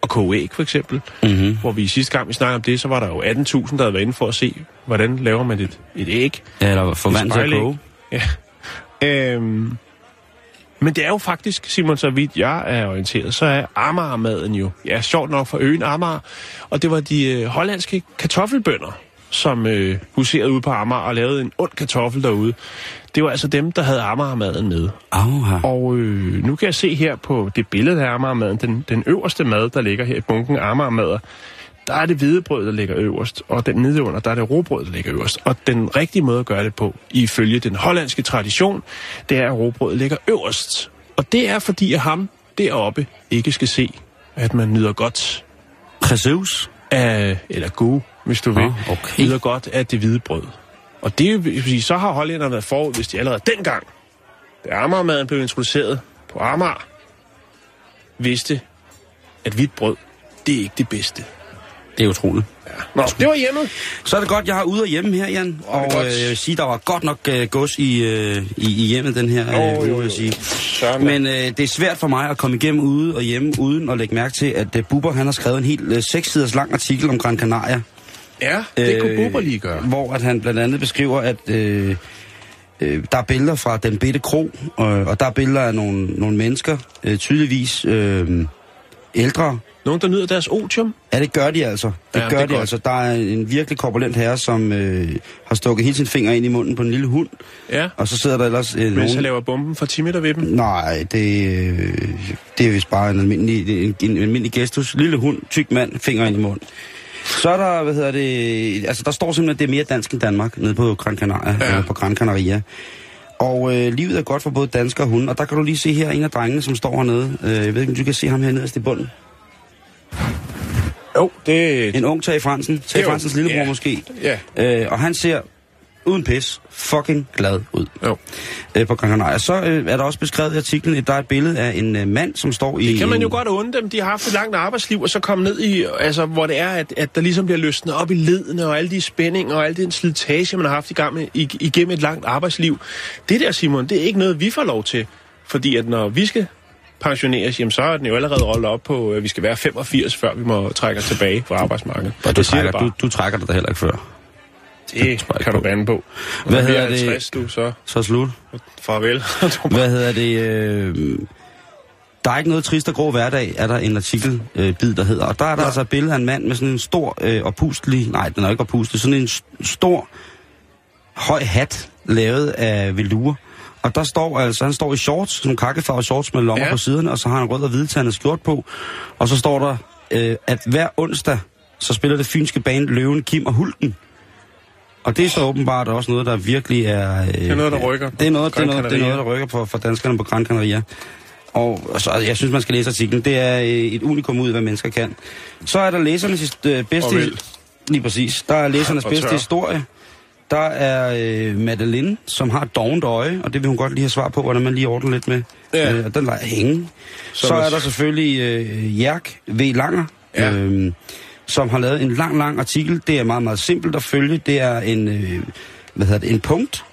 [0.03, 1.01] at koge æg, for eksempel.
[1.23, 1.57] Mm-hmm.
[1.57, 3.93] Hvor vi sidste gang, vi snakkede om det, så var der jo 18.000, der havde
[3.93, 6.41] været inde for at se, hvordan laver man et, et æg.
[6.61, 7.77] Ja, eller få vand til at koge.
[8.11, 8.21] Ja.
[9.03, 9.77] Øhm,
[10.79, 14.69] men det er jo faktisk, Simon, så vidt jeg er orienteret, så er Amagermaden jo,
[14.85, 16.19] ja, sjovt nok for øen Amager,
[16.69, 18.97] og det var de øh, hollandske kartoffelbønder,
[19.29, 22.53] som øh, huserede ude på Amager og lavede en ond kartoffel derude.
[23.15, 24.89] Det var altså dem, der havde Amagermaden med.
[25.11, 25.57] Aha.
[25.63, 29.43] Og øh, nu kan jeg se her på det billede af Amagermaden, den, den øverste
[29.43, 31.19] mad, der ligger her i bunken Amagermader,
[31.87, 34.85] der er det hvedebrød, der ligger øverst, og den nede under, der er det råbrød,
[34.85, 35.39] der ligger øverst.
[35.43, 38.83] Og den rigtige måde at gøre det på, ifølge den hollandske tradition,
[39.29, 40.91] det er, at råbrødet ligger øverst.
[41.17, 43.93] Og det er, fordi at ham deroppe ikke skal se,
[44.35, 45.45] at man nyder godt
[46.01, 46.69] Præcis.
[46.91, 49.23] af, eller gode, hvis du vil, Ah, okay.
[49.23, 50.43] nyder godt af det hvide brød.
[51.01, 53.83] Og det vil sige, så har hollænderne været forud, hvis de allerede dengang,
[54.65, 55.99] da Amagermaden blev introduceret
[56.33, 56.85] på Amager,
[58.17, 58.61] vidste,
[59.45, 59.95] at hvidt brød,
[60.47, 61.23] det er ikke det bedste.
[61.97, 62.45] Det er utroligt.
[62.95, 63.69] Nå, det var hjemmet.
[64.05, 65.59] Så er det godt, jeg har ude og hjemme her, Jan.
[65.67, 68.87] Og øh, jeg vil sige, der var godt nok øh, gods i, øh, i, i
[68.87, 70.33] hjemmet den her øh, jo, uge, jeg sige.
[70.81, 70.97] Da.
[70.97, 73.97] Men øh, det er svært for mig at komme igennem ude og hjemme, uden at
[73.97, 76.73] lægge mærke til, at øh, Bubber han har skrevet en helt øh, seks siders lang
[76.73, 77.81] artikel om Gran Canaria.
[78.41, 79.81] Ja, det kunne Øh, Bubber lige gøre.
[79.81, 81.95] Hvor at han blandt andet beskriver, at øh,
[82.81, 86.05] øh, der er billeder fra den bitte kro, øh, og der er billeder af nogle,
[86.05, 88.45] nogle mennesker, øh, tydeligvis øh,
[89.17, 89.59] ældre.
[89.85, 90.93] Nogen, der nyder deres otium.
[91.13, 91.91] Ja, det gør de altså.
[92.13, 92.59] Det Ja, det gør er de godt.
[92.59, 92.77] altså.
[92.77, 96.49] Der er en virkelig korpulent herre, som øh, har stukket hele sin finger ind i
[96.49, 97.27] munden på en lille hund,
[97.71, 99.21] Ja, og så sidder der ellers øh, han nogen...
[99.21, 100.43] laver bomben for 10 meter ved dem.
[100.43, 101.93] Nej, det, øh,
[102.57, 104.95] det er vist bare en almindelig, en, en almindelig gestus.
[104.95, 106.67] Lille hund, tyk mand, finger ind i munden.
[107.25, 110.11] Så er der, hvad hedder det, altså der står simpelthen, at det er mere dansk
[110.11, 111.75] end Danmark, nede på Gran Canaria, Ja.
[111.75, 111.81] ja.
[111.81, 112.61] på Gran Canaria.
[113.39, 115.77] Og øh, livet er godt for både danskere og hunde, og der kan du lige
[115.77, 117.37] se her en af drengene, som står hernede.
[117.43, 119.09] Øh, jeg ved ikke, om du kan se ham her nederst i bunden.
[121.15, 121.95] Jo, det...
[121.95, 123.65] En ung Tage Fransen, Tage Fransens lillebror ja.
[123.65, 124.03] måske.
[124.23, 124.37] Ja,
[124.81, 125.41] Øh, og han ser
[126.07, 128.17] uden pis fucking glad ud jo.
[128.75, 129.37] øh, på Gran Canaria.
[129.37, 131.95] Så øh, er der også beskrevet i artiklen, at der er et billede af en
[131.95, 132.87] øh, mand, som står i...
[132.87, 133.89] Det kan man jo godt unde dem.
[133.89, 136.69] De har haft et langt arbejdsliv, og så komme ned i, altså, hvor det er,
[136.69, 139.77] at, at der ligesom bliver løsnet op i ledene, og alle de spændinger, og al
[139.77, 142.79] den slitage, man har haft i gang med, ig- igennem et langt arbejdsliv.
[143.29, 145.07] Det der, Simon, det er ikke noget, vi får lov til.
[145.47, 146.45] Fordi at når vi skal
[146.99, 150.15] pensioneres, jamen, så er den jo allerede rollet op på, at vi skal være 85,
[150.15, 152.13] før vi må trække os tilbage fra arbejdsmarkedet.
[152.25, 154.16] Og du, trækker, du, du trækker dig da heller ikke før.
[154.93, 156.03] Det kan du bande på.
[156.45, 156.99] Hvad Når vi hedder er det?
[156.99, 158.29] 50, du, så Så slut.
[158.81, 159.23] farvel.
[159.75, 160.39] Hvad hedder det?
[160.39, 161.19] Øh,
[162.25, 165.03] der er ikke noget trist og grå hverdag, er der en artikel, øh, bid, der
[165.03, 165.25] hedder.
[165.25, 167.41] Og der er der altså et billede af en mand med sådan en stor øh,
[167.43, 169.27] opustelig, nej, den er ikke opustelig, sådan en
[169.61, 170.07] stor,
[171.15, 173.35] høj hat, lavet af velure.
[173.81, 176.67] Og der står altså, han står i shorts, sådan nogle kakkefarvede shorts med lommer Ja.
[176.67, 176.73] ja.
[176.73, 178.65] på siderne, og så har han rød og hvidtandet skjort på.
[179.19, 179.77] Og så står der,
[180.11, 181.39] øh, at hver onsdag,
[181.79, 183.95] så spiller det fynske band Løven, Kim og Hulken.
[185.07, 187.21] Og det er så åbenbart også noget, der virkelig er...
[187.21, 189.17] Øh, Det er noget, der rykker Det er noget, det er noget, det er noget
[189.17, 190.81] der rykker for, for danskerne på Gran Canaria.
[191.53, 193.21] Og så, jeg synes, man skal læse artiklen.
[193.21, 195.15] Det er øh, et unikum ud, hvad mennesker kan.
[195.65, 197.31] Så er der læsernes øh, bedste...
[197.89, 198.45] Lige præcis.
[198.49, 199.33] Der er læsernes Og bedste tør.
[199.33, 199.83] historie.
[200.51, 201.15] Der er
[201.49, 204.41] øh, Madeline, som har dovent øje, og det vil hun godt lige have svar på,
[204.41, 205.41] hvordan man lige ordner lidt med.
[205.73, 205.93] Ja.
[205.93, 206.89] Øh, og den lader hænge.
[207.33, 209.71] Så, Så er der selvfølgelig øh, Jerk V.
[209.75, 210.05] Langer,
[210.37, 210.51] Ja.
[210.51, 210.91] øh,
[211.47, 213.01] som har lavet en lang, lang artikel.
[213.07, 214.37] Det er meget, meget simpelt at følge.
[214.37, 215.43] Det er en, øh,
[215.93, 216.85] hvad hedder det, en punkt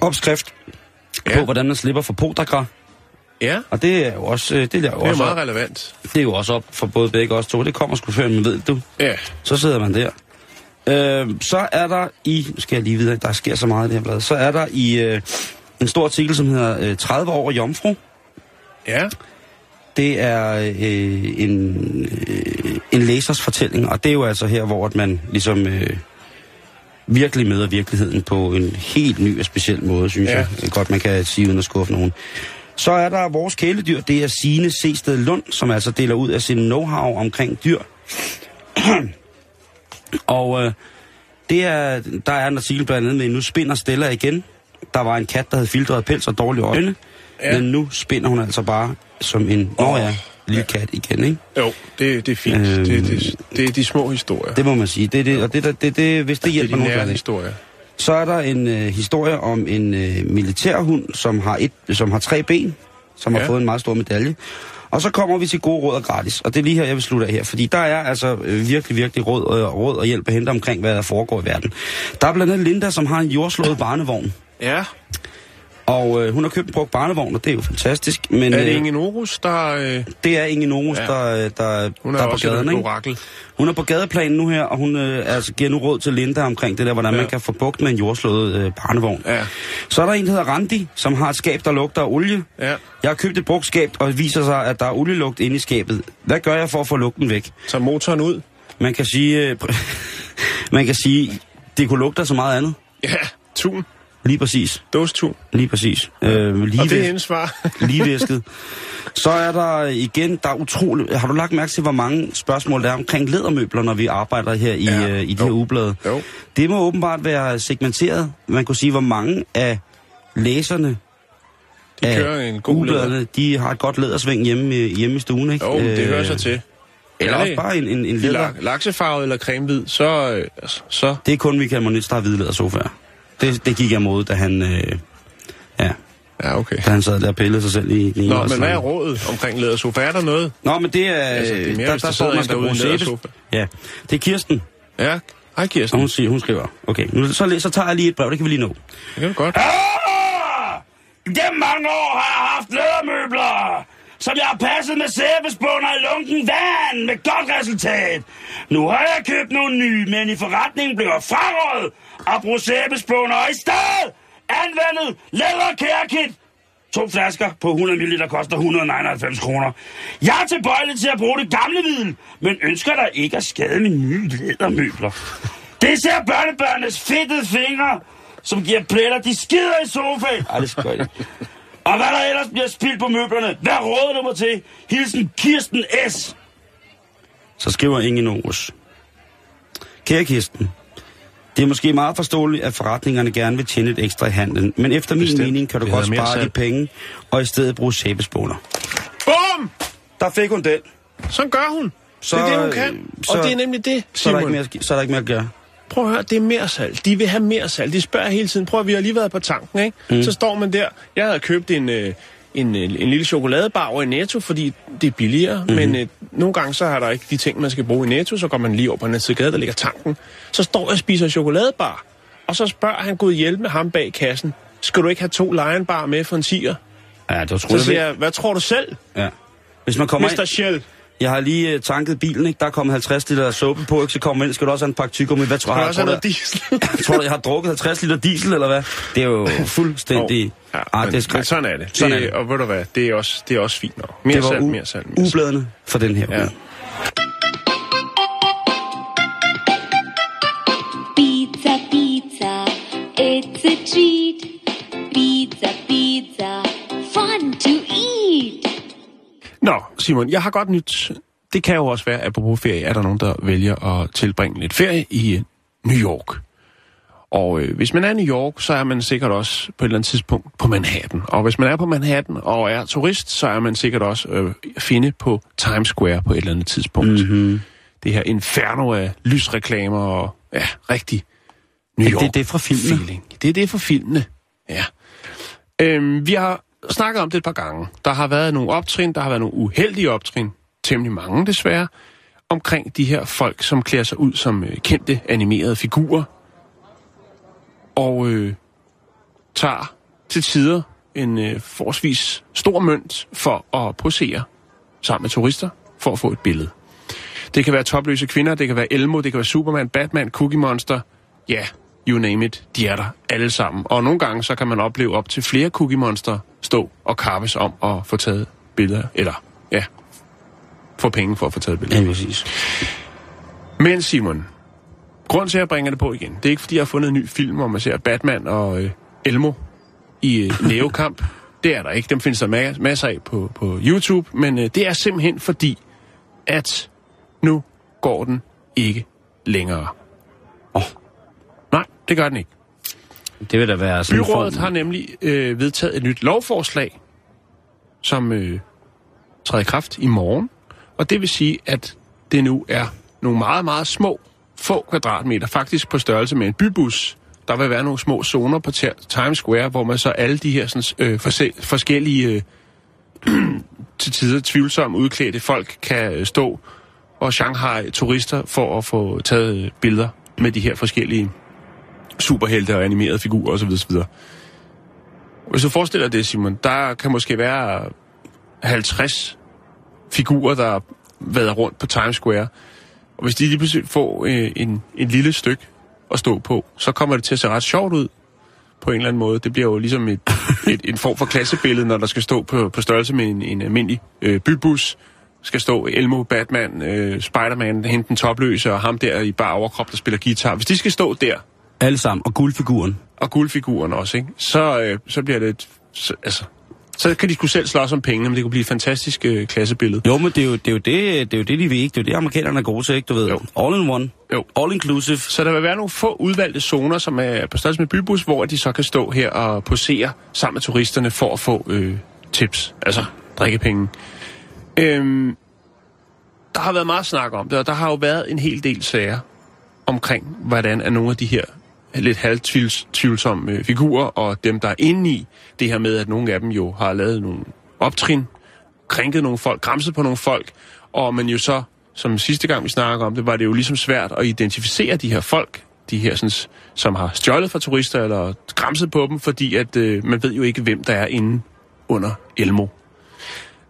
[0.00, 0.46] opskrift
[1.30, 1.38] Ja.
[1.38, 2.64] på, hvordan man slipper for podagra.
[3.40, 5.38] Ja, Og det er jo også, øh, det er jo det er også, meget op,
[5.38, 5.94] relevant.
[6.02, 7.62] det er jo også op for både begge os to.
[7.64, 8.80] Det kommer sgu før, man ved du.
[9.00, 10.10] Ja, Så sidder man der.
[10.86, 13.98] Øh, så er der i, skal jeg lige videre, der sker så meget i det
[13.98, 15.20] her blad, så er der i øh,
[15.80, 17.94] en stor artikel, som hedder øh, 30 år jomfru.
[18.88, 19.08] ja.
[19.96, 21.74] Det er øh, en,
[22.28, 25.96] øh, en læsers fortælling, og det er jo altså her, hvor at man ligesom øh,
[27.06, 30.38] virkelig møder virkeligheden på en helt ny og speciel måde, synes Ja.
[30.38, 30.70] jeg.
[30.70, 32.12] Godt, man kan sige uden at skuffe nogen.
[32.76, 36.42] Så er der vores kæledyr, det er Signe Sested Lund, som altså deler ud af
[36.42, 37.78] sin know-how omkring dyr.
[40.26, 40.72] og øh,
[41.50, 44.44] det er, der er en artikel blandt andet med, nu spinder Stella igen.
[44.94, 46.94] Der var en kat, der havde filtreret pels og dårlige øjne.
[47.42, 47.60] Ja.
[47.60, 50.16] Men nu spinder hun altså bare som en, nå Åh, ja,
[50.48, 51.36] lille kat igen, ikke?
[51.58, 52.56] Jo, det, det er fint.
[52.68, 52.84] Øhm.
[52.84, 54.54] Det, det, det er de små historier.
[54.54, 55.06] Det må man sige.
[55.06, 56.94] Det, er det, og det, det, det, det, hvis det det er hjælper de nogen,
[56.94, 57.12] så er det.
[57.12, 57.52] historier.
[57.96, 62.18] Så er der en øh, historie om en øh, militærhund, som har, et, som har
[62.18, 62.76] tre ben,
[63.16, 63.46] som har Ja.
[63.48, 64.34] fået en meget stor medalje.
[64.90, 66.40] Og så kommer vi til gode råd og gratis.
[66.40, 67.44] Og det er lige her, jeg vil slutte af her.
[67.44, 70.80] Fordi der er altså øh, virkelig, virkelig råd, øh, råd og hjælp at hente omkring,
[70.80, 71.72] hvad der foregår i verden.
[72.20, 74.32] Der er blandt andet Linda, som har en jordslået barnevogn.
[74.60, 74.84] Ja,
[75.86, 78.30] Og øh, hun har købt en brugt barnevogn, og det er jo fantastisk.
[78.30, 79.74] Men er det øh, Inge Norus, der...
[79.74, 81.06] Øh, det er Ingen Norus, Ja.
[81.06, 82.82] der, der, hun der er er på gaden, ikke?
[82.82, 83.18] orakel.
[83.58, 86.42] Hun er på gadeplan nu her, og hun øh, altså, giver nu råd til Linda
[86.42, 87.20] omkring det der, hvordan Ja.
[87.20, 89.22] man kan få bugt med en jordslået øh, barnevogn.
[89.26, 89.40] Ja,
[89.88, 92.44] Så er der en, der hedder Randi, som har et skab, der lugter af olie.
[92.60, 92.74] ja.
[93.02, 95.56] Jeg har købt et brugt skab, og det viser sig, at der er olielugt inde
[95.56, 96.02] i skabet.
[96.24, 97.50] Hvad gør jeg for at få lugten væk?
[97.68, 98.40] Tag motoren ud.
[98.78, 99.56] Man kan sige, øh,
[100.72, 101.40] man kan sige,
[101.76, 102.74] det kunne lugte så meget andet.
[103.04, 103.14] Ja,
[103.56, 103.84] tun.
[104.24, 104.82] Lige præcis.
[104.92, 105.34] Dåstun.
[105.52, 106.10] Lige præcis.
[106.22, 107.62] Øh, lige, Og det er hendes svar.
[107.88, 108.42] lige væsket.
[109.14, 111.16] Så er der igen, der er utroligt...
[111.16, 114.54] Har du lagt mærke til, hvor mange spørgsmål der er omkring lædermøbler, når vi arbejder
[114.54, 115.08] her i, Ja.
[115.08, 115.54] øh, i de her Jo.
[115.54, 115.94] ugeblade?
[116.06, 116.22] Jo.
[116.56, 118.32] Det må åbenbart være segmenteret.
[118.46, 119.78] Man kunne sige, hvor mange af
[120.36, 120.96] læserne
[122.02, 125.20] De af kører en god ugebladene, de har et godt lædersving hjemme, i- hjemme i
[125.20, 125.64] stuen, ikke?
[125.66, 126.60] Jo, det Øh, hører sig til.
[127.20, 130.44] Eller Er også det bare en, en, en lak- laksefarvet eller cremehvid, så, øh,
[130.88, 132.88] så Det er kun Michael Monitz, der har hvide lædersofaer.
[133.40, 134.62] Det, det gik jeg mod, da han...
[134.62, 134.98] Øh,
[135.80, 135.90] ja.
[136.44, 136.76] Ja, okay.
[136.76, 138.76] da han sad der og pillede sig selv i ene Nå, og men hvad er
[138.76, 140.00] rådet omkring lædersofa?
[140.00, 140.52] Er der noget?
[140.62, 141.14] Nå, men det er...
[141.14, 143.28] Altså, det er mere, der, der der står, man skal bruge i lædersofa.
[143.52, 143.66] Ja,
[144.10, 144.62] det er Kirsten,
[144.98, 145.20] Ja, hej
[145.56, 145.98] og Kirsten.
[146.00, 146.66] hun, siger, hun skriver.
[146.86, 148.68] Okay, nu, så, så tager jeg lige et brev, det kan vi lige nå.
[148.68, 148.76] Det
[149.18, 149.56] kan du godt.
[149.56, 149.64] Ah!
[151.24, 153.84] Gennem mange år har jeg haft lædermøbler,
[154.24, 158.22] som jeg har passet med sæbespunder i lunken vand med godt resultat.
[158.70, 161.92] Nu har jeg købt nogle nye, men i forretningen blev jeg frarådet
[162.32, 164.08] at bruge sæbespunder og i stedet
[164.62, 166.32] anvendet læderkærkit.
[166.92, 169.72] To flasker på 100 ml koster 199 kroner.
[170.22, 173.80] Jeg er tilbøjelig til at bruge det gamle middel, men ønsker der ikke at skade
[173.80, 175.10] mine nye lædermøbler.
[175.80, 178.00] Det ser børnebørnenes fedtede fingre,
[178.42, 180.46] som giver pletter, de skider i sofaen.
[180.50, 181.06] Ej, det skal jeg.
[181.84, 184.62] Og hvad der ellers bliver spildt på møblerne, hvad råder du mig til?
[184.90, 186.36] Hilsen Kirsten S.
[187.58, 188.70] Så skriver Inge Norus.
[190.06, 190.70] Kære Kirsten,
[191.56, 194.92] det er måske meget forståeligt, at forretningerne gerne vil tjene et ekstra i handlen, men
[194.92, 195.40] efter min Bestemt.
[195.44, 196.88] mening kan du Vi godt spare de penge,
[197.30, 198.54] og i stedet bruge sæbespåner.
[199.24, 199.70] Bum!
[200.20, 200.78] Der fik hun den.
[201.30, 201.92] Sådan gør hun.
[202.20, 203.10] Så, Så, det er det, hun kan.
[203.22, 204.54] Så, så- og det er nemlig det, Så er, der Simon.
[204.54, 205.48] ikke mere, så er der ikke mere at gøre.
[205.94, 207.04] Prøv at høre, det er mere salg.
[207.04, 207.92] De vil have mere salg.
[207.92, 208.66] De spørger hele tiden.
[208.66, 209.96] Prøv at vi har lige været på tanken, ikke?
[210.10, 210.22] Mm.
[210.22, 210.88] Så står man der.
[211.16, 212.14] Jeg havde købt en, øh,
[212.54, 215.64] en, en, en lille chokoladebar over i Netto, fordi det er billigere.
[215.68, 215.74] Mm.
[215.74, 218.36] Men øh, nogle gange så har der ikke de ting, man skal bruge i Netto.
[218.36, 220.16] Så går man lige over på den anden gade, der ligger tanken.
[220.52, 222.04] Så står jeg og spiser chokoladebar.
[222.46, 224.54] Og så spørger han Gud hjælp med ham bag kassen.
[224.80, 226.74] Skal du ikke have to Lion Bar med for en tiger?
[227.30, 227.84] Ja, det var Så troligt.
[227.84, 229.28] siger jeg, hvad tror du selv, Ja.
[229.84, 230.40] Hvis man kommer Mr.
[230.40, 230.82] ind, Shell?
[231.20, 232.58] Jeg har lige uh, tanket bilen, ikke?
[232.60, 234.12] der er kommet 50 liter suppe på, ikke?
[234.12, 235.44] så kommer ind, skal du også have en pakke tyggegummi.
[235.46, 235.88] Hvad tror Har jeg?
[235.88, 236.60] også tror, noget du, diesel?
[237.06, 238.82] tror du, jeg har drukket 50 liter diesel, eller hvad?
[239.14, 240.52] Det er jo fuldstændig...
[240.74, 241.88] Ja, Ej, men, det er men sådan er det.
[241.92, 242.30] Sådan det er det.
[242.34, 244.24] Og ved du hvad, det er også, det er også fint nok.
[244.24, 246.40] Mere Det var salg, u- mere salg, mere ubladene for den her Ja.
[246.40, 246.50] uge.
[251.16, 252.64] Pizza, pizza,
[253.18, 253.64] it's
[259.64, 261.12] Nå, Simon, jeg har godt nyt.
[261.52, 264.60] Det kan jo også være, at apropos ferie, er der nogen, der vælger at tilbringe
[264.60, 265.42] lidt ferie i øh,
[265.84, 266.40] New York.
[267.30, 269.88] Og øh, hvis man er i New York, så er man sikkert også på et
[269.88, 271.22] eller andet tidspunkt på Manhattan.
[271.28, 274.54] Og hvis man er på Manhattan og er turist, så er man sikkert også øh,
[274.76, 277.10] at finde på Times Square på et eller andet tidspunkt.
[277.10, 277.60] Mm-hmm.
[278.02, 281.22] Det her inferno af lysreklamer og ja, rigtig
[281.98, 282.96] New Det- York det er det fra filmene.
[282.98, 283.24] feeling.
[283.42, 284.24] Det er det fra filmene,
[284.68, 284.84] ja.
[285.80, 287.88] Øhm, vi har snakket om det et par gange.
[288.04, 290.50] Der har været nogle optrin, der har været nogle uheldige optrin,
[290.82, 291.88] temmelig mange desværre,
[292.48, 296.22] omkring de her folk, som klæder sig ud som øh, kendte animerede figurer,
[297.94, 298.54] og øh,
[299.54, 299.94] tager
[300.28, 300.82] til tider
[301.14, 304.42] en øh, forholdsvis stor mønt for at posere
[305.02, 305.68] sammen med turister
[305.98, 306.70] for at få et billede.
[307.54, 310.58] Det kan være topløse kvinder, det kan være Elmo, det kan være Superman, Batman, Cookie
[310.58, 311.00] Monster.
[311.48, 311.66] Ja,
[312.08, 312.64] you name it.
[312.76, 313.82] De er der alle sammen.
[313.86, 317.56] Og nogle gange så kan man opleve op til flere Cookie Monster stå og kappes
[317.56, 319.02] om at få taget billeder.
[319.14, 319.84] Eller, ja,
[320.98, 322.02] få penge for at få taget billeder.
[322.02, 322.44] Ja, præcis.
[323.80, 324.46] Men Simon,
[325.28, 327.08] grund til at jeg bringer det på igen, det er ikke fordi, jeg har fundet
[327.08, 328.90] en ny film, hvor man ser Batman og øh,
[329.24, 329.52] Elmo
[330.22, 331.22] i øh, nævekamp.
[331.64, 332.06] Det er der ikke.
[332.10, 334.28] Dem findes der ma- masser af på, på YouTube.
[334.32, 335.78] Men øh, det er simpelthen fordi,
[336.46, 336.90] at
[337.42, 337.62] nu
[338.00, 338.42] går den
[338.76, 339.06] ikke
[339.46, 339.86] længere.
[342.08, 342.50] Det gør den ikke.
[343.50, 347.00] Det vil da være sådan Byrådet har nemlig øh, vedtaget et nyt lovforslag,
[348.02, 348.60] som øh,
[349.44, 350.50] træder i kraft i morgen.
[350.98, 351.96] Og det vil sige, at
[352.32, 352.84] det nu er
[353.22, 354.20] nogle meget, meget små,
[354.56, 357.18] få kvadratmeter, faktisk på størrelse med en bybus.
[357.48, 360.50] Der vil være nogle små zoner på Ti- Times Square, hvor man så alle de
[360.50, 361.20] her sådan, øh,
[361.60, 362.42] forskellige,
[363.26, 363.34] øh,
[363.98, 366.60] til tider tvivlsomme udklædte folk kan øh, stå
[367.20, 371.30] og Shanghai turister for at få taget øh, billeder med de her forskellige
[372.20, 373.68] superhelte og animerede figurer osv.
[373.72, 373.96] osv.
[375.50, 377.88] Hvis du forestiller det, Simon, der kan måske være
[378.62, 379.38] 50
[380.12, 380.80] figurer, der
[381.20, 382.48] vader rundt på Times Square.
[383.16, 385.62] Og hvis de lige pludselig får øh, en, en lille stykke
[386.10, 388.08] at stå på, så kommer det til at se ret sjovt ud
[388.80, 389.38] på en eller anden måde.
[389.38, 390.20] Det bliver jo ligesom et,
[390.72, 393.62] et, en form for klassebillede, når der skal stå på, på størrelse med en, en
[393.62, 394.98] almindelig øh, bybus.
[395.42, 399.90] Skal stå Elmo, Batman, øh, Spider-Man, hente den topløse, og ham der i bare overkrop,
[399.90, 400.54] der spiller guitar.
[400.54, 401.36] Hvis de skal stå der,
[401.84, 402.22] Alle sammen.
[402.26, 402.98] Og guldfiguren.
[403.16, 404.28] og guldfiguren også, ikke?
[404.36, 405.48] Så, øh, så bliver det...
[405.48, 406.44] Et, så, altså,
[406.98, 409.46] så kan de sgu selv slås om pengene, men det kunne blive et fantastisk øh,
[409.46, 410.02] klassebillede.
[410.06, 411.78] Jo, men det er jo det, er jo det, det, er jo det de vil
[411.78, 411.94] ikke.
[411.94, 413.06] Det er jo det, amerikanerne er gode til, ikke?
[413.06, 413.40] Du ved, Jo.
[413.56, 414.10] all in one.
[414.32, 414.44] Jo.
[414.56, 415.16] All inclusive.
[415.18, 418.44] Så der vil være nogle få udvalgte zoner, som er på størrelse med bybus, hvor
[418.44, 421.96] de så kan stå her og posere sammen med turisterne for at få øh,
[422.32, 423.04] tips, altså
[423.38, 423.88] drikkepenge.
[424.76, 425.36] Øhm,
[426.54, 428.82] der har været meget snak om det, og der har jo været en hel del
[428.82, 429.18] sager
[429.86, 431.42] omkring, hvordan er nogle af de her
[431.94, 435.26] lidt halvtvivlsomme øh, figurer, og dem, der er inde i
[435.58, 437.40] det her med, at nogle af dem jo har lavet nogle
[437.80, 438.24] optrin,
[438.88, 440.52] krænket nogle folk, græmset på nogle folk,
[440.92, 441.62] og man jo så,
[441.94, 445.12] som sidste gang vi snakker om det, var det jo ligesom svært at identificere de
[445.12, 449.56] her folk, de her, sådan, som har stjålet fra turister eller græmset på dem, fordi
[449.56, 451.42] at øh, man ved jo ikke, hvem der er inde
[451.88, 452.66] under Elmo.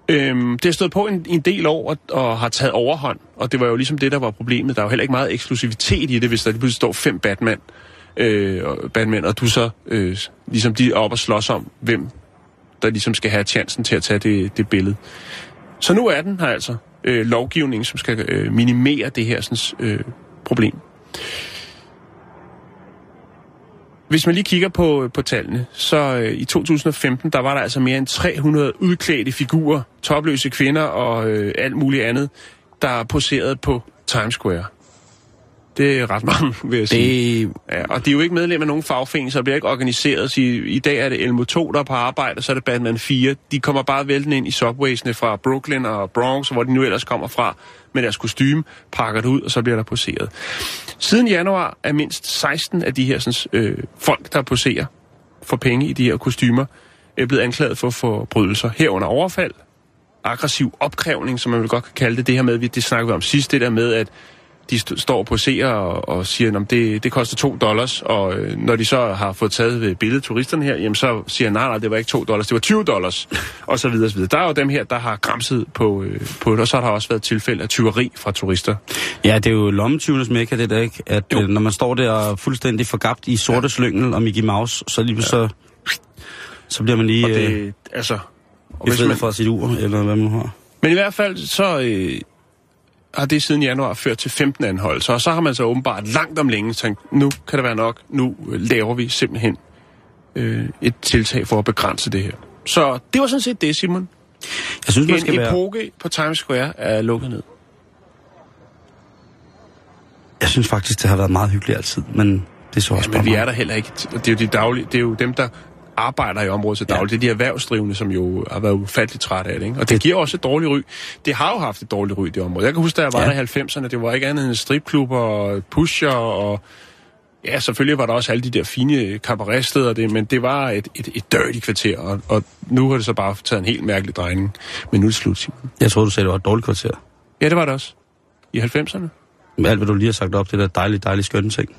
[0.09, 3.53] Øhm, det har stået på en, en del år og, og har taget overhånd, og
[3.53, 4.77] det var jo ligesom det, der var problemet.
[4.77, 7.19] Der er jo heller ikke meget eksklusivitet i det, hvis der lige pludselig står fem
[7.19, 7.59] Batman,
[8.17, 8.63] øh,
[8.95, 12.09] Batman, og du så øh, ligesom de er op og slås om, hvem
[12.83, 14.97] der ligesom skal have chancen til at tage det, det billede.
[15.81, 19.87] Så nu er den her altså øh, lovgivning, som skal øh, minimere det her sådan,
[19.87, 20.01] øh,
[20.45, 20.79] problem.
[24.09, 27.61] Hvis man lige kigger på, øh, på tallene, så øh, i 2015, der var der
[27.61, 32.31] altså mere end 300 udklædte figurer, topløse kvinder og øh, alt muligt andet,
[32.83, 34.65] der poserede på Times Square.
[35.77, 37.47] Det er ret mange, vil jeg sige.
[37.47, 39.69] Det, Ja, og de er jo ikke medlem af nogen fagforening, så det bliver ikke
[39.69, 40.31] organiseret.
[40.31, 42.55] Så i, I dag er det Elmo 2, der er på arbejde, og så er
[42.55, 43.35] det Batman 4.
[43.53, 47.05] De kommer bare væltende ind i subwaysene fra Brooklyn og Bronx, hvor de nu ellers
[47.05, 47.57] kommer fra,
[47.93, 50.31] med deres kostume, pakker det ud, og så bliver der poseret.
[50.99, 54.85] Siden januar er mindst 16 af de her sådan, øh, folk, der poserer
[55.43, 56.65] for penge i de her kostymer,
[57.19, 59.53] er blevet anklaget for forbrydelser herunder overfald,
[60.25, 62.27] aggressiv opkrævning, som man vil godt kan kalde det.
[62.27, 64.09] Det her med, vi- det snakkede vi om sidst, det der med, at
[64.71, 68.35] de st- står og poserer og, og siger, at det, det koster 2 dollars, og
[68.39, 71.69] øh, når de så har fået taget ved billedet turisterne her, jamen så siger nej,
[71.69, 73.29] nej, det var ikke 2 dollars, det var 20 dollars,
[73.67, 74.29] og så videre, så videre.
[74.33, 76.85] Der er jo dem her, der har græmset på, øh, på det, og så har
[76.85, 78.75] der også været tilfælde af tyveri fra turister.
[79.25, 81.03] ja, det er jo lommetyvenes mekka, det der, ikke?
[81.07, 81.41] At Jo.
[81.41, 83.69] øh, når man står der og er fuldstændig forgabt i sorte ja.
[83.69, 85.23] slyngel og Mickey Mouse, så lige ja.
[85.23, 85.49] så,
[86.69, 88.19] så bliver man lige Og øh, det, altså,
[88.81, 90.51] og hvis man, fra sit ur, eller hvad man har.
[90.83, 92.21] men i hvert fald, så øh,
[93.17, 96.39] har det siden januar ført til 15 anholdelser, og så har man så åbenbart langt
[96.39, 99.57] om længe tænkt, nu kan det være nok, nu øh, laver vi simpelthen
[100.37, 102.33] øh, et tiltag for at begrænse det her.
[102.67, 104.09] Så det var sådan set det, Simon.
[104.87, 105.49] Jeg synes, man skal En være...
[105.49, 107.43] epoke på Times Square er lukket ned.
[110.41, 113.19] Jeg synes faktisk, det har været meget hyggeligt altid, men det er så også Ja,
[113.19, 113.89] men vi er der heller ikke.
[114.13, 115.49] Det er jo de daglige, det er jo dem, der
[115.97, 117.13] arbejder i området til dagligt.
[117.13, 117.17] Ja.
[117.17, 119.67] Det er de erhvervsdrivende, som jo har været ufatteligt trætte af det.
[119.67, 119.81] Ikke?
[119.81, 120.83] Og det giver også et dårligt ry.
[121.25, 122.67] Det har jo haft et dårligt ry, det område.
[122.67, 123.27] Jeg kan huske, da jeg var Ja.
[123.27, 126.61] der i 90'erne, det var ikke andet end stripklubber og pusher og...
[127.45, 130.89] Ja, selvfølgelig var der også alle de der fine cabaretsteder, det, men det var et,
[130.95, 134.17] et, et dirty kvarter, og, og nu har det så bare taget en helt mærkelig
[134.17, 134.55] drejning.
[134.93, 135.71] Men nu er det slut, Simon.
[135.81, 136.91] Jeg troede, du sagde, det var et dårligt kvarter.
[137.41, 137.95] Ja, det var det også.
[138.53, 138.99] I 90'erne.
[139.59, 141.77] Med alt, hvad du lige har sagt op, det der dejlige, dejlige skønne ting.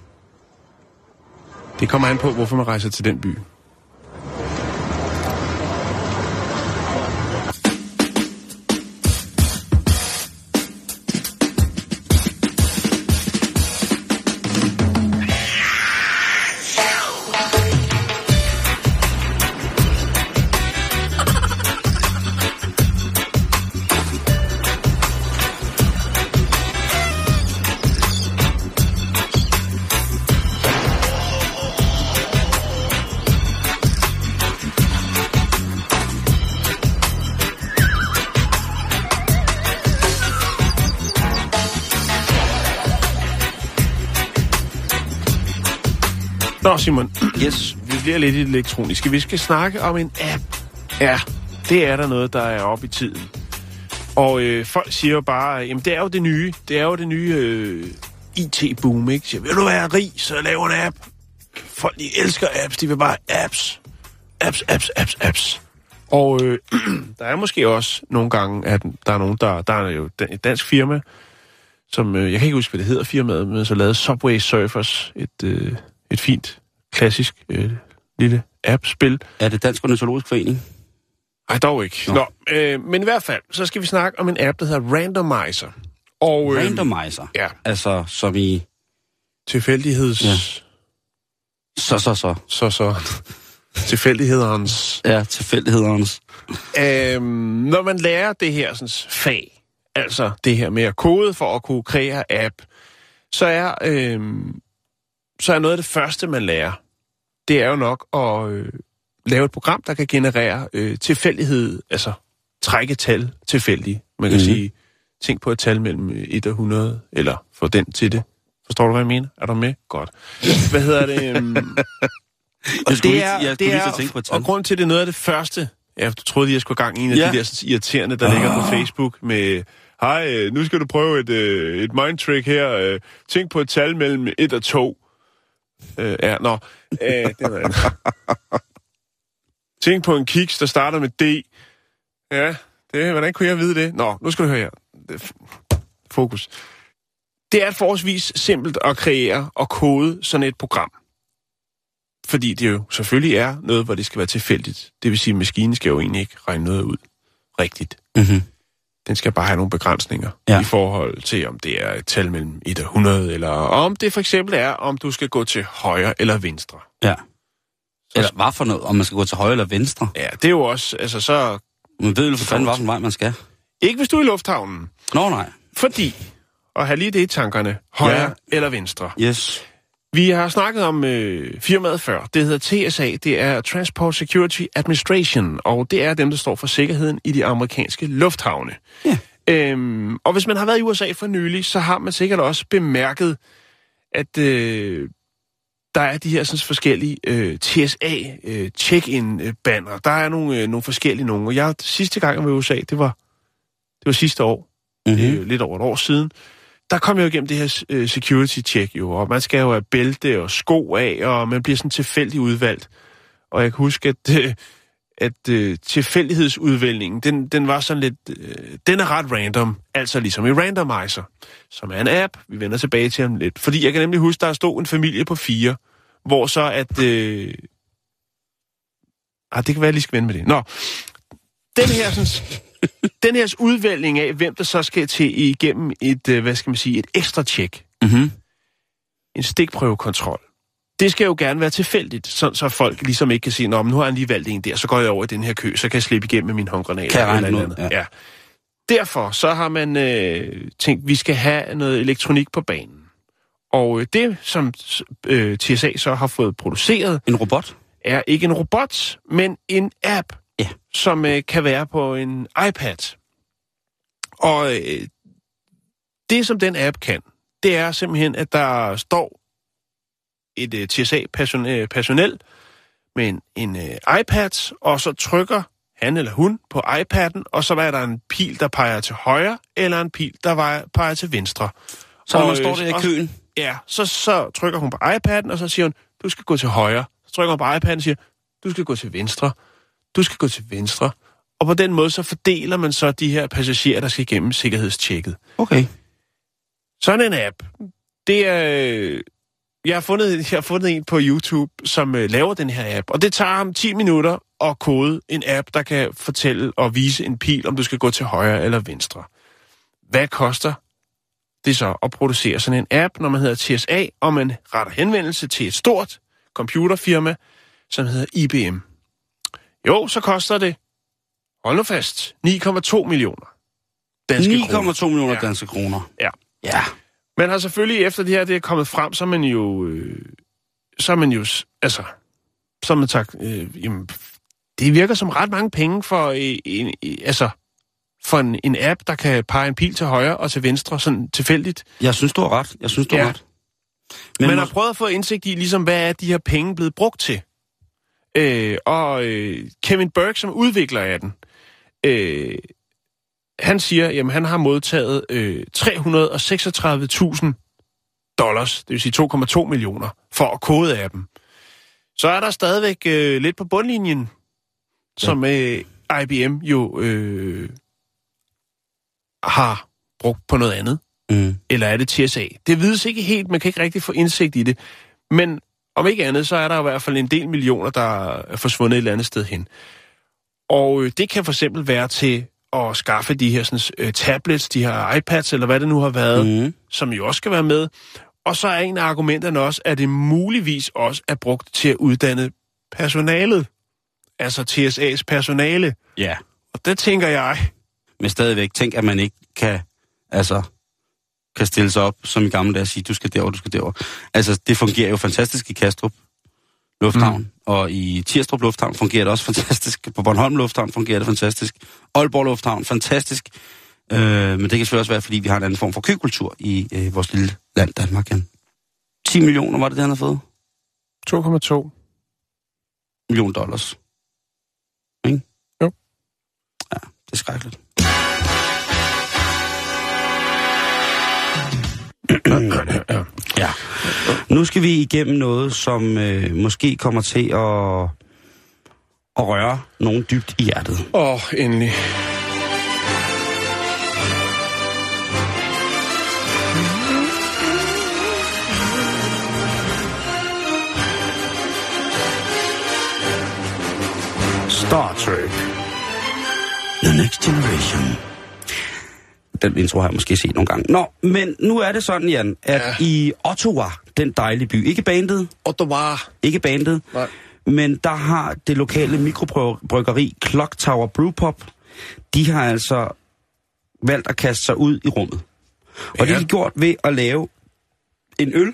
[1.80, 3.38] Det kommer an på, hvorfor man rejser til den by.
[46.76, 47.12] Nå, Simon.
[47.44, 47.78] Yes.
[47.88, 49.12] Vi bliver lidt elektroniske.
[49.12, 50.44] Vi skal snakke om en app.
[51.02, 51.20] Ja,
[51.70, 53.22] det er der noget, der er oppe i tiden.
[54.16, 56.54] Og øh, folk siger jo bare, jamen det er jo det nye.
[56.68, 57.88] Det er jo det nye øh,
[58.36, 59.28] IT-boom, ikke?
[59.28, 60.96] Så, vil du være rig, så lav en app.
[61.56, 62.78] Folk, de elsker apps.
[62.78, 63.82] De vil bare apps.
[64.42, 65.62] Apps, apps, apps, apps.
[66.12, 66.60] Og øh,
[67.20, 70.44] der er måske også nogle gange, at der er nogen, der, der er jo et
[70.44, 71.00] dansk firma,
[71.92, 75.14] som, øh, jeg kan ikke huske, hvad det hedder firmaet, men så lavede Subway Surfers,
[75.16, 75.76] et, øh,
[76.12, 76.60] et fint,
[76.96, 77.72] klassisk øh,
[78.20, 79.20] lille app-spil.
[79.40, 80.62] Er det Dansk Ornitologisk Forening?
[81.50, 82.04] Nej, dog ikke.
[82.08, 82.14] Nå.
[82.14, 84.94] Nå, øh, men i hvert fald, så skal vi snakke om en app, der hedder
[84.94, 85.72] Randomizer.
[86.22, 87.28] Og, øh, Randomizer?
[87.36, 88.64] Ja, Altså, som i...
[89.48, 90.24] tilfældigheds...
[90.24, 90.36] Ja.
[91.78, 92.36] Så, så, så.
[92.48, 92.96] Så, så.
[93.76, 95.02] Tilfældighedernes...
[95.06, 96.22] Ja, tilfældighedernes.
[96.80, 97.24] Øhm,
[97.72, 99.64] når man lærer det her sådan, fag,
[99.96, 102.56] altså det her med at kode for at kunne kreere app,
[103.34, 104.60] så er, øhm,
[105.40, 106.72] så er noget af det første, man lærer,
[107.48, 108.70] det er jo nok at øh,
[109.26, 112.12] lave et program, der kan generere øh, tilfældighed, altså
[112.62, 114.00] trække tal tilfældigt.
[114.20, 114.44] Man kan mm.
[114.46, 114.72] sige,
[115.22, 118.24] tænk på et tal mellem 1 og 100, eller få den til det.
[118.66, 119.28] Forstår du, hvad jeg mener?
[119.38, 119.74] Er du med?
[119.90, 120.10] Godt.
[120.72, 121.36] Hvad hedder det?
[121.38, 121.64] Øhm, og
[122.90, 124.36] Jeg skulle det lige- jeg skulle det er, tænke på et tal.
[124.38, 125.70] og grund til, at det er noget af det første,
[126.00, 127.32] ja, du troede, jeg skulle gang i en af Ja.
[127.32, 128.34] de der sådan, irriterende, der oh.
[128.34, 129.64] ligger på Facebook med,
[130.02, 132.72] hej, øh, nu skal du prøve et, øh, et mind trick her.
[132.72, 134.98] Øh, tænk på et tal mellem 1 og 2
[135.98, 136.58] øh, ja, Nå,
[136.92, 137.96] øh, det var.
[139.82, 141.46] Tænk på en kiks, der starter med D.
[142.32, 142.56] Ja,
[142.94, 143.96] det, hvordan kunne jeg vide det?
[143.96, 144.70] Nå, nu skal du høre her.
[146.12, 146.50] Fokus.
[147.52, 150.92] Det er forholdsvis simpelt at kreere og kode sådan et program.
[152.28, 154.92] Fordi det jo selvfølgelig er noget, hvor det skal være tilfældigt.
[155.04, 156.98] Det vil sige, at maskinen skal jo egentlig ikke regne noget ud
[157.60, 157.98] rigtigt.
[158.16, 158.42] Mm-hmm.
[159.08, 160.62] Den skal bare have nogle begrænsninger Ja.
[160.62, 164.14] i forhold til, om det er et tal mellem 1 og 100, eller om det
[164.14, 166.80] for eksempel er, om du skal gå til højre eller venstre.
[167.04, 167.16] Ja.
[168.16, 168.82] Eller hvad for noget?
[168.84, 170.08] Om man skal gå til højre eller venstre?
[170.16, 171.58] Ja, det er jo også, altså så...
[172.00, 173.34] Man ved jo for fanden, hvilken vej man skal.
[173.82, 175.50] Ikke hvis du er i lufthavnen, Nå nej.
[175.78, 176.16] fordi,
[176.76, 178.30] og have lige det i tankerne, højre ja.
[178.48, 179.12] eller venstre.
[179.20, 179.66] Yes.
[180.16, 182.28] Vi har snakket om øh, firmaet før.
[182.34, 186.68] Det hedder TSA, det er Transport Security Administration, og det er dem, der står for
[186.68, 188.76] sikkerheden i de amerikanske lufthavne.
[189.06, 189.18] Ja.
[189.50, 192.66] Øhm, og hvis man har været i USA for nylig, så har man sikkert også
[192.70, 193.38] bemærket,
[194.14, 195.10] at øh,
[195.96, 198.72] der er de her sådan, forskellige øh, TSA øh, øh.
[200.04, 201.48] Der er nogle, øh, nogle forskellige nogle.
[201.48, 203.18] Og jeg sidste gang jeg var i USA, det var
[204.00, 204.70] det var sidste år,
[205.08, 205.24] Mm-hmm.
[205.24, 206.32] øh, lidt over et år siden,
[206.90, 209.72] der kom jeg jo igennem det her øh, security check jo, og man skal jo
[209.72, 212.90] have bælte og sko af, og man bliver sådan tilfældigt udvalgt.
[213.52, 214.54] Og jeg kan huske, at, øh,
[215.18, 220.46] at øh, tilfældighedsudvælgningen, den, den var sådan lidt, øh, den er ret random, altså ligesom
[220.46, 221.24] i Randomizer,
[221.70, 223.60] som er en app, vi vender tilbage til ham lidt.
[223.60, 225.76] Fordi jeg kan nemlig huske, der stod en familie på fire,
[226.26, 227.00] hvor så at...
[227.04, 227.54] Øh,
[229.52, 230.48] ah, det kan være, jeg lige skal vende med det.
[230.48, 230.64] Nå,
[231.78, 232.62] den her sådan,
[233.24, 236.76] den her udvælgning af, hvem der så skal til igennem et, øh, hvad skal man
[236.78, 238.32] sige, et ekstra tjek, Mm-hmm.
[239.36, 240.40] en stikprøvekontrol.
[241.00, 243.92] Det skal jo gerne være tilfældigt, så, så folk ligesom ikke kan sige, Nå, men
[243.92, 245.76] nu har han lige valgt en der, så går jeg over i den her kø,
[245.76, 247.10] så kan jeg slippe igennem med min håndgranater.
[247.10, 247.88] Kan jeg eller ud, andet.
[247.92, 248.06] Ja.
[248.90, 253.02] Derfor så har man øh, tænkt, vi skal have noget elektronik på banen.
[253.74, 254.74] Og øh, det, som
[255.28, 257.78] øh, TSA så har fået produceret, En robot?
[258.06, 260.40] er ikke en robot, men en app, Ja.
[260.96, 263.16] Som øh, kan være på en iPad.
[264.32, 265.08] Og øh,
[266.30, 267.22] det, som den app kan,
[267.64, 269.40] det er simpelthen, at der står
[270.58, 272.42] et øh, TSA-personel
[273.16, 275.64] med en, en øh, iPad, og så trykker
[275.98, 279.58] han eller hun på iPad'en, og så er der en pil, der peger til højre,
[279.78, 281.70] eller en pil, der peger til venstre.
[282.26, 283.32] Så når man står øh, der i køen?
[283.58, 285.94] Ja, så, så trykker hun på iPad'en, og så siger hun,
[286.24, 287.06] du skal gå til højre.
[287.28, 288.16] Så trykker hun på iPad'en og siger,
[288.64, 289.52] du skal gå til venstre.
[290.16, 291.12] Du skal gå til venstre.
[291.60, 295.36] Og på den måde, så fordeler man så de her passagerer, der skal igennem sikkerhedstjekket.
[295.58, 295.86] Okay.
[297.04, 297.64] Sådan en app,
[298.28, 298.88] det er...
[298.92, 299.22] øh,
[299.86, 303.12] Jeg har fundet, jeg har fundet en på YouTube, som øh, laver den her app,
[303.12, 307.26] og det tager ham 10 minutter at kode en app, der kan fortælle og vise
[307.26, 309.24] en pil, om du skal gå til højre eller venstre.
[310.10, 310.74] Hvad koster
[311.66, 315.48] det så at producere sådan en app, når man hedder TSA, og man retter henvendelse
[315.48, 316.20] til et stort
[316.54, 317.36] computerfirma,
[317.90, 318.78] som hedder IBM?
[319.88, 320.76] Jo, så koster det,
[321.66, 323.56] hold nu fast, 9,2 millioner.
[324.30, 324.94] danske kroner.
[324.94, 325.40] 9,2 millioner Ja.
[325.40, 326.10] danske kroner.
[326.22, 326.30] Ja.
[326.64, 326.82] Ja.
[327.38, 329.86] Man har selvfølgelig, efter det her det er kommet frem, så er man jo...
[329.88, 330.26] Øh,
[331.00, 331.40] så er man jo...
[331.82, 332.04] Altså,
[332.86, 334.10] så har man sagt, øh, jamen,
[334.80, 337.50] det virker som ret mange penge for, øh, en, øh, altså,
[338.26, 341.30] for en, en app, der kan pege en pil til højre og til venstre, sådan
[341.30, 341.84] tilfældigt.
[342.02, 342.76] Jeg synes, du har ret.
[342.82, 343.30] Jeg synes, du har Ja.
[343.30, 343.46] ret.
[344.40, 346.96] Men man har prøvet at få indsigt i, ligesom, hvad er de her penge blevet
[346.96, 347.42] brugt til.
[348.38, 351.34] Øh, og øh, Kevin Burke, som udvikler af den,
[352.06, 352.58] øh,
[353.60, 359.30] han siger, jamen han har modtaget øh, 336.000 dollars, det vil sige
[359.64, 361.28] 2,2 millioner, for at kode af dem.
[362.18, 364.30] Så er der stadigvæk øh, lidt på bundlinjen,
[365.18, 365.84] som øh,
[366.24, 367.70] IBM jo øh,
[369.44, 371.56] har brugt på noget andet Mm.
[371.70, 372.48] eller er det TSA?
[372.68, 374.80] Det vides ikke helt, man kan ikke rigtig få indsigt i det.
[375.32, 375.60] Men
[375.96, 378.96] om ikke andet, så er der i hvert fald en del millioner, der er forsvundet
[378.96, 379.68] et eller andet sted hen.
[380.70, 384.70] Og øh, det kan for eksempel være til at skaffe de her sådan, øh, tablets,
[384.70, 386.74] de her iPads, eller hvad det nu har været, mm.
[386.90, 387.88] Som jo også skal være med.
[388.46, 391.96] Og så er en af argumenterne også, at det muligvis også er brugt til at
[391.96, 392.52] uddanne
[392.92, 393.68] personalet.
[394.40, 395.96] Altså TSA's personale.
[396.18, 396.36] Ja.
[396.74, 397.58] Og det tænker jeg,
[398.20, 399.80] Men stadigvæk, tænk, at man ikke kan,
[400.32, 400.62] altså,
[401.56, 403.74] kan stille sig op, som i gamle dage, og sige, du skal derover, du skal
[403.74, 403.92] derover.
[404.34, 406.14] Altså, det fungerer jo fantastisk i Kastrup
[407.02, 407.50] Lufthavn, mm.
[407.66, 410.14] og i Tirstrup Lufthavn fungerer det også fantastisk.
[410.16, 411.76] På Bornholm Lufthavn fungerer det fantastisk.
[412.16, 413.50] Aalborg Lufthavn, fantastisk.
[414.12, 416.56] Øh, men det kan selvfølgelig også være, fordi vi har en anden form for køkultur
[416.60, 418.32] i øh, vores lille land, Danmark.
[418.32, 418.50] Igen.
[419.28, 420.40] 10 millioner var det, det han havde fået?
[421.30, 421.90] 2,2.
[423.30, 424.00] Million dollars.
[425.26, 425.42] Ikke?
[425.82, 425.92] Jo.
[426.94, 427.80] Ja, det er skrækkeligt.
[433.58, 433.70] ja.
[434.50, 438.02] Nu skal vi igennem noget, som øh, måske kommer til at,
[439.38, 440.98] at røre nogen dybt i hjertet.
[441.14, 441.92] Åh, oh, endelig.
[454.70, 455.52] Star Trek.
[457.04, 458.35] The Next Generation.
[459.62, 460.86] Den intro har jeg måske set nogle gange.
[460.94, 462.88] Nå, men nu er det sådan, Jan, at ja.
[462.88, 462.96] Ja.
[463.00, 463.86] i Ottawa,
[464.18, 466.16] den dejlige by, ikke bandet, Ottawa.
[466.44, 467.28] ikke bandet, Nej.
[467.66, 471.64] men der har det lokale mikrobryggeri Clock Tower Brewpub,
[472.34, 473.16] de har altså
[474.04, 475.40] valgt at kaste sig ud i rummet.
[476.10, 476.34] Og det Ja.
[476.34, 477.48] har de gjort ved at lave
[478.40, 478.74] en øl,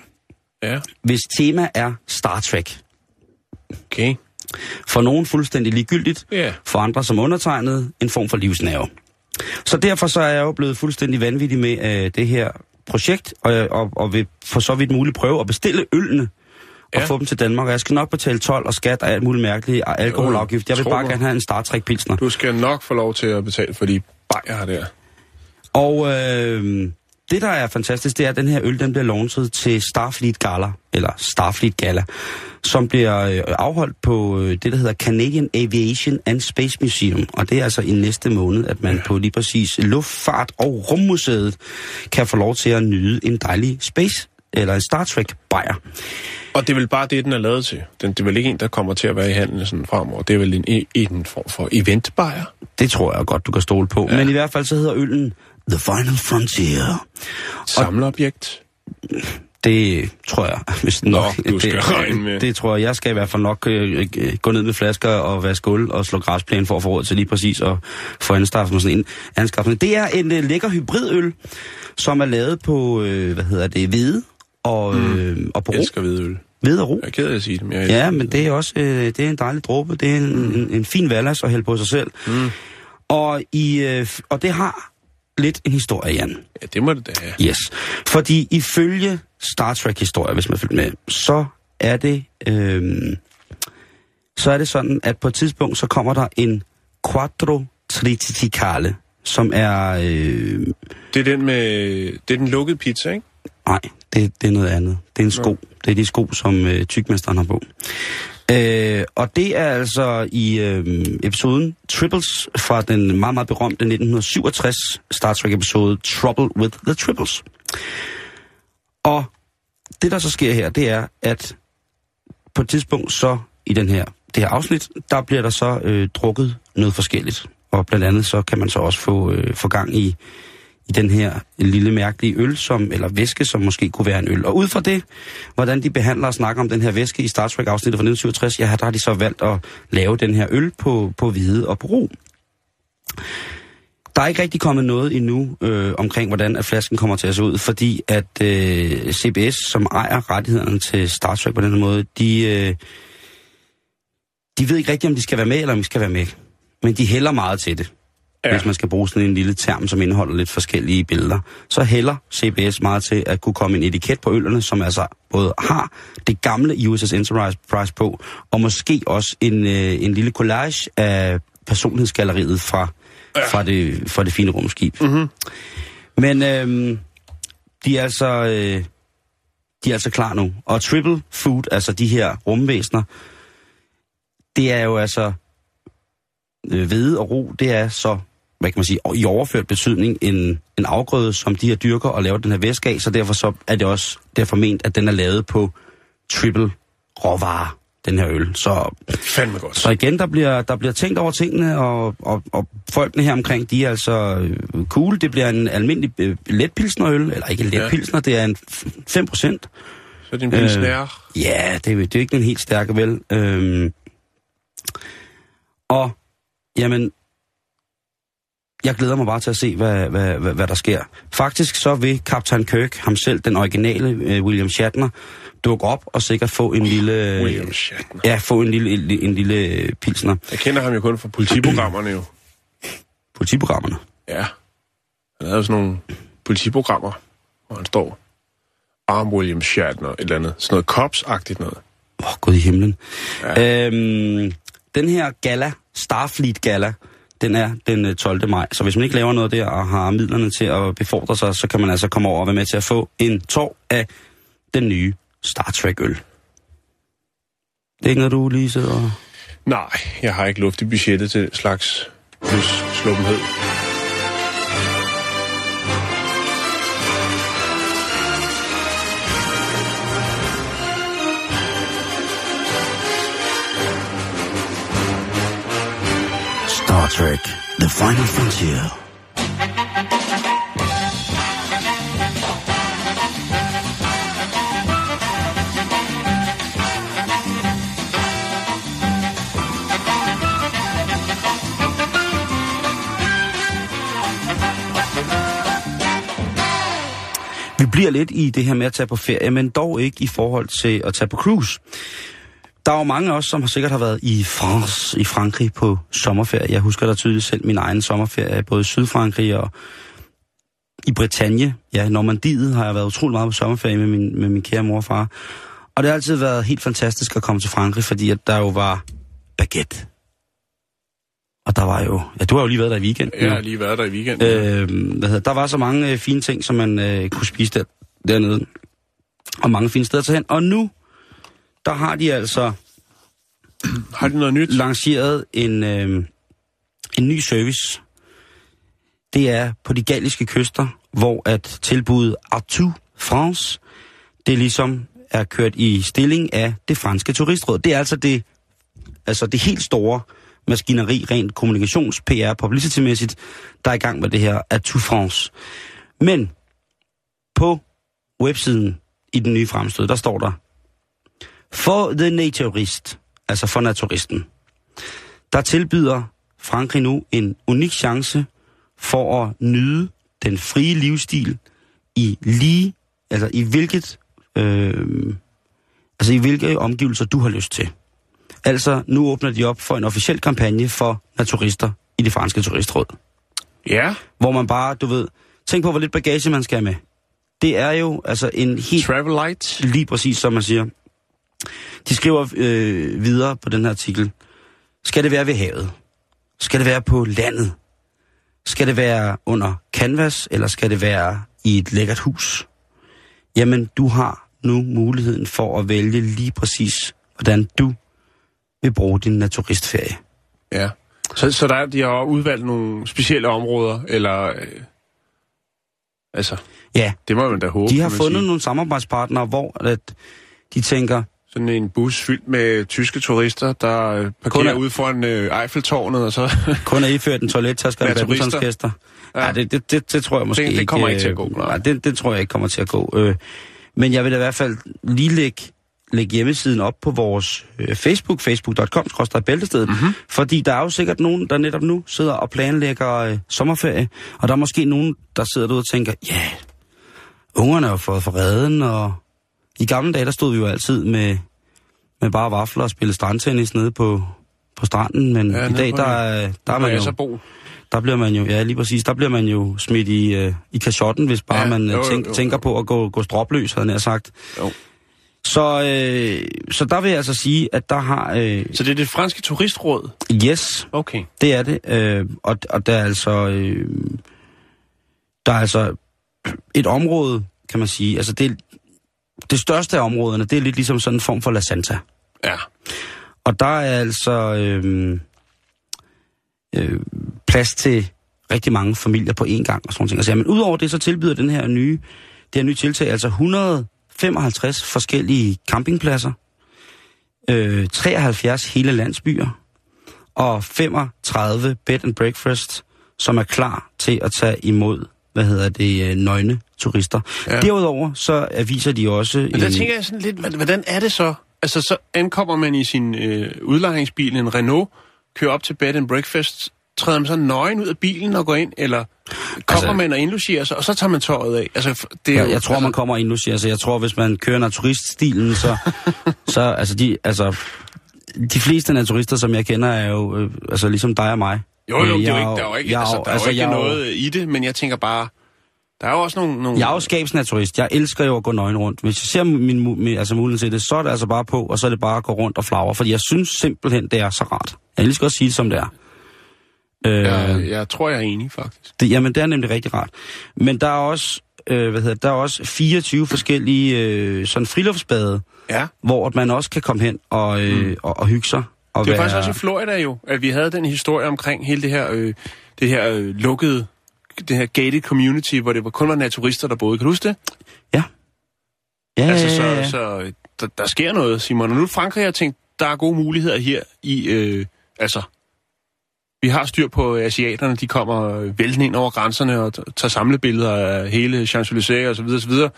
[0.62, 2.78] Ja, hvis tema er Star Trek.
[3.86, 4.14] okay.
[4.88, 6.54] For nogen fuldstændig ligegyldigt, Ja.
[6.64, 8.88] for andre som undertegnet en form for livsnerve.
[9.66, 12.50] Så derfor så er jeg jo blevet fuldstændig vanvittig med øh, det her
[12.86, 16.28] projekt, og, og, og vil for så vidt muligt prøve at bestille ølene
[16.94, 17.04] og Ja.
[17.04, 17.66] få dem til Danmark.
[17.66, 20.68] Og jeg skal nok betale 12 og skat og alt muligt mærkeligt og alkoholafgift.
[20.68, 21.10] Jeg vil tror bare mig.
[21.10, 22.16] gerne have en Star Trek Pilsner.
[22.16, 24.84] Du skal nok få lov til at betale for de bajer der.
[25.72, 26.90] Og øh,
[27.32, 30.38] det, der er fantastisk, det er, at den her øl, den bliver launchet til Starfleet
[30.38, 32.04] Gala, eller Starfleet Gala,
[32.64, 37.28] som bliver øh, afholdt på øh, det, der hedder Canadian Aviation and Space Museum.
[37.32, 41.56] Og det er altså i næste måned, at man på lige præcis Luftfart- og Rummuseet
[42.12, 45.74] kan få lov til at nyde en dejlig space, eller en Star Trek bajer.
[46.54, 47.82] Og det er vel bare det, den er lavet til.
[48.02, 50.22] Den, det er vel ikke en, der kommer til at være i handlen sådan fremover.
[50.22, 52.44] Det er vel en, en form for eventbajer.
[52.78, 54.08] Det tror jeg godt, du kan stole på.
[54.10, 54.16] Ja.
[54.16, 55.32] Men i hvert fald så hedder øllen
[55.70, 57.06] The Final Frontier.
[57.66, 58.62] Samleobjekt.
[59.64, 61.32] Det tror jeg, hvis nok.
[61.48, 62.40] du skal det, regne med.
[62.40, 62.82] Det tror jeg.
[62.82, 65.90] Jeg skal i hvert fald nok øh, øh, gå ned med flasker og vaske gulv
[65.90, 67.76] og slå græsplæne for at få råd til lige præcis at
[68.20, 69.04] få anskaffet sådan en
[69.36, 69.78] anskaffelse.
[69.78, 71.32] Det er en øh, lækker hybridøl,
[71.98, 74.22] som er lavet på, øh, hvad hedder det, hvede
[74.62, 76.38] og, øh, og på Jeg elsker hvidøl.
[76.60, 77.00] Hvede og ro.
[77.02, 79.06] Jeg er ked af at sige det, men jeg Ja, men det er også øh,
[79.06, 79.96] det er en dejlig dråbe.
[79.96, 80.54] Det er en, mm.
[80.54, 82.10] en, en fin vallas at hælde på sig selv.
[82.26, 82.50] Mm.
[83.08, 84.91] Og, i, øh, og det har
[85.42, 86.36] lidt en historie, Jan.
[86.62, 87.48] Ja, det må det da have.
[87.48, 87.58] Yes.
[88.08, 91.44] Fordi ifølge Star Trek-historie, hvis man følger med, så
[91.80, 93.16] er det øhm,
[94.38, 96.62] så er det sådan, at på et tidspunkt, så kommer der en
[97.12, 99.90] quattro triticale, som er...
[99.90, 100.66] Øh,
[101.14, 101.62] Det er den med...
[102.28, 103.26] Det er den lukkede pizza, ikke?
[103.68, 103.80] nej,
[104.12, 104.98] det, det er noget andet.
[105.16, 105.56] Det er en sko.
[105.84, 107.60] Det er de sko, som øh, tykmesteren har på.
[108.52, 114.76] Øh, og det er altså i øh, episoden Triples fra den meget, meget berømte 1967
[115.10, 117.44] Star Trek-episode Trouble with the Triples.
[119.02, 119.24] Og
[120.02, 121.56] det, der så sker her, det er, at
[122.54, 126.08] på et tidspunkt så i den her, det her afsnit, der bliver der så øh,
[126.14, 127.46] drukket noget forskelligt.
[127.70, 130.16] Og blandt andet så kan man så også få, øh, få gang i,
[130.92, 134.46] i den her lille mærkelige øl, som, eller væske, som måske kunne være en øl.
[134.46, 135.02] Og ud fra det,
[135.54, 138.76] hvordan de behandler og snakker om den her væske i Star Trek-afsnittet fra 1967, ja,
[138.80, 139.58] der har de så valgt at
[139.90, 142.10] lave den her øl på, på hvide og på ro.
[144.16, 147.34] Der er ikke rigtig kommet noget endnu øh, omkring, hvordan at flasken kommer til at
[147.34, 152.04] se ud, fordi at øh, CBS, som ejer rettighederne til Star Trek på den måde,
[152.18, 152.74] de, øh,
[154.58, 156.26] de ved ikke rigtigt, om de skal være med, eller om de skal være med.
[156.82, 157.92] Men de hælder meget til det.
[158.44, 158.50] Ja.
[158.50, 162.16] Hvis man skal bruge sådan en lille term, som indeholder lidt forskellige billeder, så hælder
[162.32, 165.92] CBS meget til at kunne komme en etiket på ølerne, som altså både har
[166.26, 168.20] det gamle USS Enterprise på,
[168.50, 172.88] og måske også en, øh, en lille collage af personlighedsgalleriet fra,
[173.36, 173.46] ja.
[173.46, 175.00] fra, det, fra det fine rumskib.
[175.00, 175.28] Mm-hmm.
[176.16, 176.98] Men øh,
[177.84, 178.26] de er altså...
[178.26, 178.84] Øh,
[179.84, 180.52] de er altså klar nu.
[180.66, 183.02] Og Triple Food, altså de her rumvæsener,
[184.56, 185.32] det er jo altså
[186.70, 188.18] øh, hvede og ro, det er så,
[188.62, 190.34] hvad kan man sige, i overført betydning en,
[190.78, 193.52] en afgrøde, som de her dyrker og laver den her væske af, så derfor så
[193.66, 195.70] er det også derfor ment, at den er lavet på
[196.30, 196.70] triple
[197.24, 198.54] råvarer, den her øl.
[198.54, 199.76] Så, Fandme godt.
[199.76, 203.70] så igen, der bliver, der bliver tænkt over tingene, og, og, og folkene her omkring,
[203.70, 204.36] de er altså
[204.74, 205.20] øh, cool.
[205.20, 209.68] Det bliver en almindelig øh, letpilsnerøl, eller ikke letpilsner, det er en f- 5 procent.
[210.22, 211.02] Så er det en pilsner.
[211.02, 211.08] Øh.
[211.42, 213.20] Ja, det, er- det er ikke en helt stærke, vel?
[213.32, 213.92] Øhm,
[215.88, 216.10] og,
[216.78, 217.12] jamen,
[218.84, 221.02] jeg glæder mig bare til at se, hvad, hvad, hvad, hvad der sker.
[221.32, 225.08] Faktisk så vil Kaptajn Kirk, ham selv, den originale øh, William Shatner,
[225.64, 227.40] dukke op og sikkert få en lille...
[227.44, 228.20] William Shatner.
[228.24, 230.36] Ja, få en lille, en, en lille øh, pilsner.
[230.50, 232.22] Jeg kender ham jo kun fra politiprogrammerne jo.
[233.34, 233.96] Politiprogrammerne.
[234.28, 234.42] Ja.
[235.40, 235.98] Han havde jo sådan nogle
[236.44, 237.12] politiprogrammer,
[237.66, 238.18] hvor han står
[239.08, 240.54] Arm William Shatner, et eller andet.
[240.58, 241.78] Sådan noget cops-agtigt noget.
[242.22, 242.96] Åh, oh, gud i himlen.
[243.42, 243.86] Ja.
[243.86, 244.52] Øhm,
[244.94, 246.92] den her gala, Starfleet Gala,
[247.42, 248.48] den er den øh, 12.
[248.48, 248.66] maj.
[248.72, 251.68] Så hvis man ikke laver noget der og har midlerne til at befordre sig, så
[251.68, 254.06] kan man altså komme over og være med til at få en tår af
[254.74, 255.12] den nye
[255.44, 256.14] Star Trek-øl.
[257.98, 259.10] Det er ikke noget, du lige sidder og...
[259.66, 259.90] Nej,
[260.22, 262.10] jeg har ikke luft i budgettet til slags
[262.48, 263.91] plus sluppenhed.
[277.12, 277.44] Trek
[277.78, 279.02] The Final Frontier.
[297.78, 300.26] Vi bliver lidt i det her med at tage på ferie, men dog ikke i
[300.26, 301.80] forhold til at tage på cruise.
[302.86, 305.72] Der er jo mange af os, som har sikkert har været i France, i Frankrig
[305.72, 306.72] på sommerferie.
[306.72, 309.70] Jeg husker da tydeligt selv min egen sommerferie, både i Sydfrankrig og
[311.06, 311.74] i Bretagne.
[311.94, 314.96] Ja, Normandiet har jeg været utrolig meget på sommerferie med min, med min kære mor
[314.96, 315.30] og far.
[315.96, 318.68] Og det har altid været helt fantastisk at komme til Frankrig, fordi at der jo
[318.68, 319.04] var
[319.56, 320.06] baguette.
[321.66, 322.20] Og der var jo...
[322.40, 323.40] Ja, du har jo lige været der i weekenden.
[323.40, 323.54] Jeg jo.
[323.54, 324.48] har lige været der i weekenden.
[324.48, 327.72] Øh, hvad hedder, der var så mange øh, fine ting, som man øh, kunne spise
[327.72, 327.84] der,
[328.28, 328.66] dernede.
[329.62, 330.44] Og mange fine steder til hen.
[330.48, 330.90] Og nu,
[331.86, 332.72] der har de altså
[334.18, 334.74] har de noget nyt?
[334.74, 336.24] lanceret en, øh,
[337.18, 338.00] en ny service.
[339.32, 343.80] Det er på de galliske kyster, hvor at tilbuddet Artu France,
[344.46, 347.78] det ligesom er kørt i stilling af det franske turistråd.
[347.78, 348.42] Det er altså det,
[349.26, 350.20] altså det helt store
[350.68, 353.34] maskineri, rent kommunikations, PR, publicity-mæssigt,
[353.84, 355.50] der er i gang med det her Artu France.
[356.20, 356.50] Men
[357.54, 357.78] på
[358.42, 359.00] websiden
[359.32, 360.52] i den nye fremstød, der står der,
[361.72, 363.18] for the naturist,
[363.48, 364.46] altså for naturisten,
[365.52, 366.22] der tilbyder
[366.58, 368.44] Frankrig nu en unik chance
[368.98, 370.08] for at nyde
[370.42, 371.58] den frie livsstil
[372.16, 372.94] i lige,
[373.30, 374.18] altså i hvilket,
[374.58, 375.34] øh,
[376.20, 377.90] altså i hvilke omgivelser du har lyst til.
[378.64, 383.06] Altså, nu åbner de op for en officiel kampagne for naturister i det franske turistråd.
[383.86, 385.28] Ja, Hvor man bare, du ved,
[385.66, 386.94] tænk på, hvor lidt bagage man skal have med.
[387.62, 389.80] Det er jo altså en helt Travel Light.
[389.80, 390.86] Lige præcis, som man siger.
[392.08, 394.30] De skriver øh, videre på den her artikel.
[395.04, 395.90] Skal det være ved havet?
[396.60, 397.72] Skal det være på landet?
[398.66, 402.68] Skal det være under canvas, eller skal det være i et lækkert hus?
[403.56, 407.94] Jamen, du har nu muligheden for at vælge lige præcis, hvordan du
[408.82, 410.16] vil bruge din naturistferie.
[410.72, 410.90] Ja.
[411.36, 414.46] Så, så der, de har udvalgt nogle specielle områder, eller...
[414.48, 414.80] Øh,
[416.34, 416.56] altså,
[416.94, 418.46] Ja, det må man da håbe, de har fundet sige.
[418.46, 420.14] nogle samarbejdspartnere, hvor at
[420.74, 421.22] de tænker,
[421.52, 425.60] Sådan en bus fyldt med tyske turister, der øh, Kun parkerer er- ude foran øh,
[425.62, 426.50] Eiffeltårnet, og så...
[426.84, 428.90] kun er iført en toilettaske og en badmintonskæster.
[429.36, 429.52] Ja.
[429.52, 430.86] Det, det, det, det tror jeg måske Det- det ikke...
[430.90, 431.66] kommer ikke til at øh, gå, nej.
[431.66, 433.10] Nej, det, det tror jeg ikke kommer til at gå.
[433.16, 433.34] Øh,
[433.96, 435.62] men jeg vil da i hvert fald lige lægge,
[436.12, 439.06] lægge hjemmesiden op på vores øh, Facebook, facebook.com,
[439.46, 439.96] bæltestedet, Mhm.
[439.98, 440.14] mm-hmm.
[440.28, 444.48] fordi der er jo sikkert nogen, der netop nu sidder og planlægger øh, sommerferie, og
[444.48, 446.52] der er måske nogen, der sidder derude og tænker, ja, yeah,
[447.54, 449.14] ungerne har fået for redden, og
[449.80, 451.38] i gamle dage, der stod vi jo altid med,
[452.20, 454.22] med bare vafler og spille strandtennis nede på,
[454.76, 457.38] på stranden, men Ja, i dag, der, en- er- der er man jo...
[457.92, 460.78] Der bliver man jo, ja lige præcis, der bliver man jo smidt i, øh, i
[460.78, 462.60] kashotten, hvis bare Ja, man jo, jo, jo, tænk, jo, tænker jo.
[462.60, 464.30] på at gå, gå stropløs, havde jeg sagt.
[464.58, 464.70] Jo.
[465.44, 468.32] Så, øh, så der vil jeg altså sige, at der har...
[468.36, 470.08] Øh, Så det er det franske turistråd?
[470.44, 471.24] yes, Okay.
[471.40, 471.78] det er det.
[471.88, 473.30] Øh, og, og der er altså...
[473.48, 473.88] Øh,
[475.46, 475.94] der er altså
[476.74, 478.16] et område, kan man sige.
[478.16, 478.60] Altså det,
[479.52, 481.98] det største af områderne, det er lidt ligesom sådan en form for La Santa.
[482.44, 482.56] Ja.
[483.44, 485.20] Og der er altså øh,
[486.76, 487.00] øh,
[487.46, 488.10] plads til
[488.50, 490.36] rigtig mange familier på én gang og sådan noget.
[490.36, 491.98] Men udover det, så tilbyder den her nye,
[492.52, 496.32] det her nye tiltag altså 155 forskellige campingpladser,
[497.50, 499.58] øh, 73 hele landsbyer
[500.34, 502.84] og 35 bed and breakfast,
[503.18, 507.20] som er klar til at tage imod, hvad hedder det, øh, nøgne turister.
[507.46, 507.60] Ja.
[507.60, 509.38] Derudover så aviser de også...
[509.38, 511.34] Men der tænker jeg sådan lidt, hvordan er det så?
[511.62, 514.88] Altså, så ankommer man i sin øh, udlejningsbil, en Renault,
[515.36, 518.54] kører op til bed and breakfast, træder man så nøgen ud af bilen og går
[518.54, 519.04] ind, eller
[519.66, 521.70] kommer altså, man og indlogerer sig, og så tager man tøjet af?
[521.74, 523.78] Altså, det er Jeg, jo, jeg tror, altså, man kommer ind nu, siger altså, jeg
[523.78, 525.76] tror, hvis man kører naturiststilen, så,
[526.54, 527.56] så altså, de, altså,
[528.52, 531.60] de fleste naturister, som jeg kender, er jo øh, altså, ligesom dig og mig.
[531.90, 533.48] Jo, jo, det er jo ikke, der er jo ikke, jeg altså, der er jo
[533.50, 535.28] ikke jeg noget i det, men jeg tænker bare,
[536.00, 536.62] der er jo også nogle...
[536.62, 537.78] nogle Jeg er jo skabsnaturist.
[537.78, 539.00] Jeg elsker jo at gå nøgen rundt.
[539.00, 541.62] Hvis jeg ser min, min altså muligheden til det, så er det altså bare på,
[541.66, 542.94] og så er det bare at gå rundt og flagre.
[542.94, 544.76] Fordi jeg synes simpelthen, det er så rart.
[544.98, 545.94] Jeg så godt sige det, som det er.
[547.06, 549.00] Øh, jeg, jeg tror, jeg er enig, faktisk.
[549.00, 550.10] Det, jamen, det er nemlig rigtig rart.
[550.56, 555.40] Men der er også øh, hvad hedder der er også 24 forskellige øh, sådan friluftsbade,
[555.70, 555.86] Ja.
[556.02, 557.96] hvor man også kan komme hen og, øh, mm.
[558.02, 558.62] og, og hygge sig.
[558.94, 561.82] Det var være, faktisk også i Florida jo, at vi havde den historie omkring hele
[561.82, 562.34] det her, øh,
[562.80, 563.86] det her øh, lukkede,
[564.48, 566.98] det her gated community, hvor det var kun var naturister, der boede.
[566.98, 567.36] Kan du huske det?
[567.94, 568.02] Ja.
[569.18, 569.88] Ja, Altså, så, ja, ja.
[569.88, 571.70] så øh, der, der sker noget, Simon.
[571.70, 574.66] Og nu Frankrig har tænkt, der er gode muligheder her i, øh,
[574.98, 575.22] altså,
[576.42, 580.76] vi har styr på asiaterne, de kommer øh, væltende ind over grænserne og tager samlebilleder
[580.76, 582.70] af hele Champs-Élysées og så videre, så videre.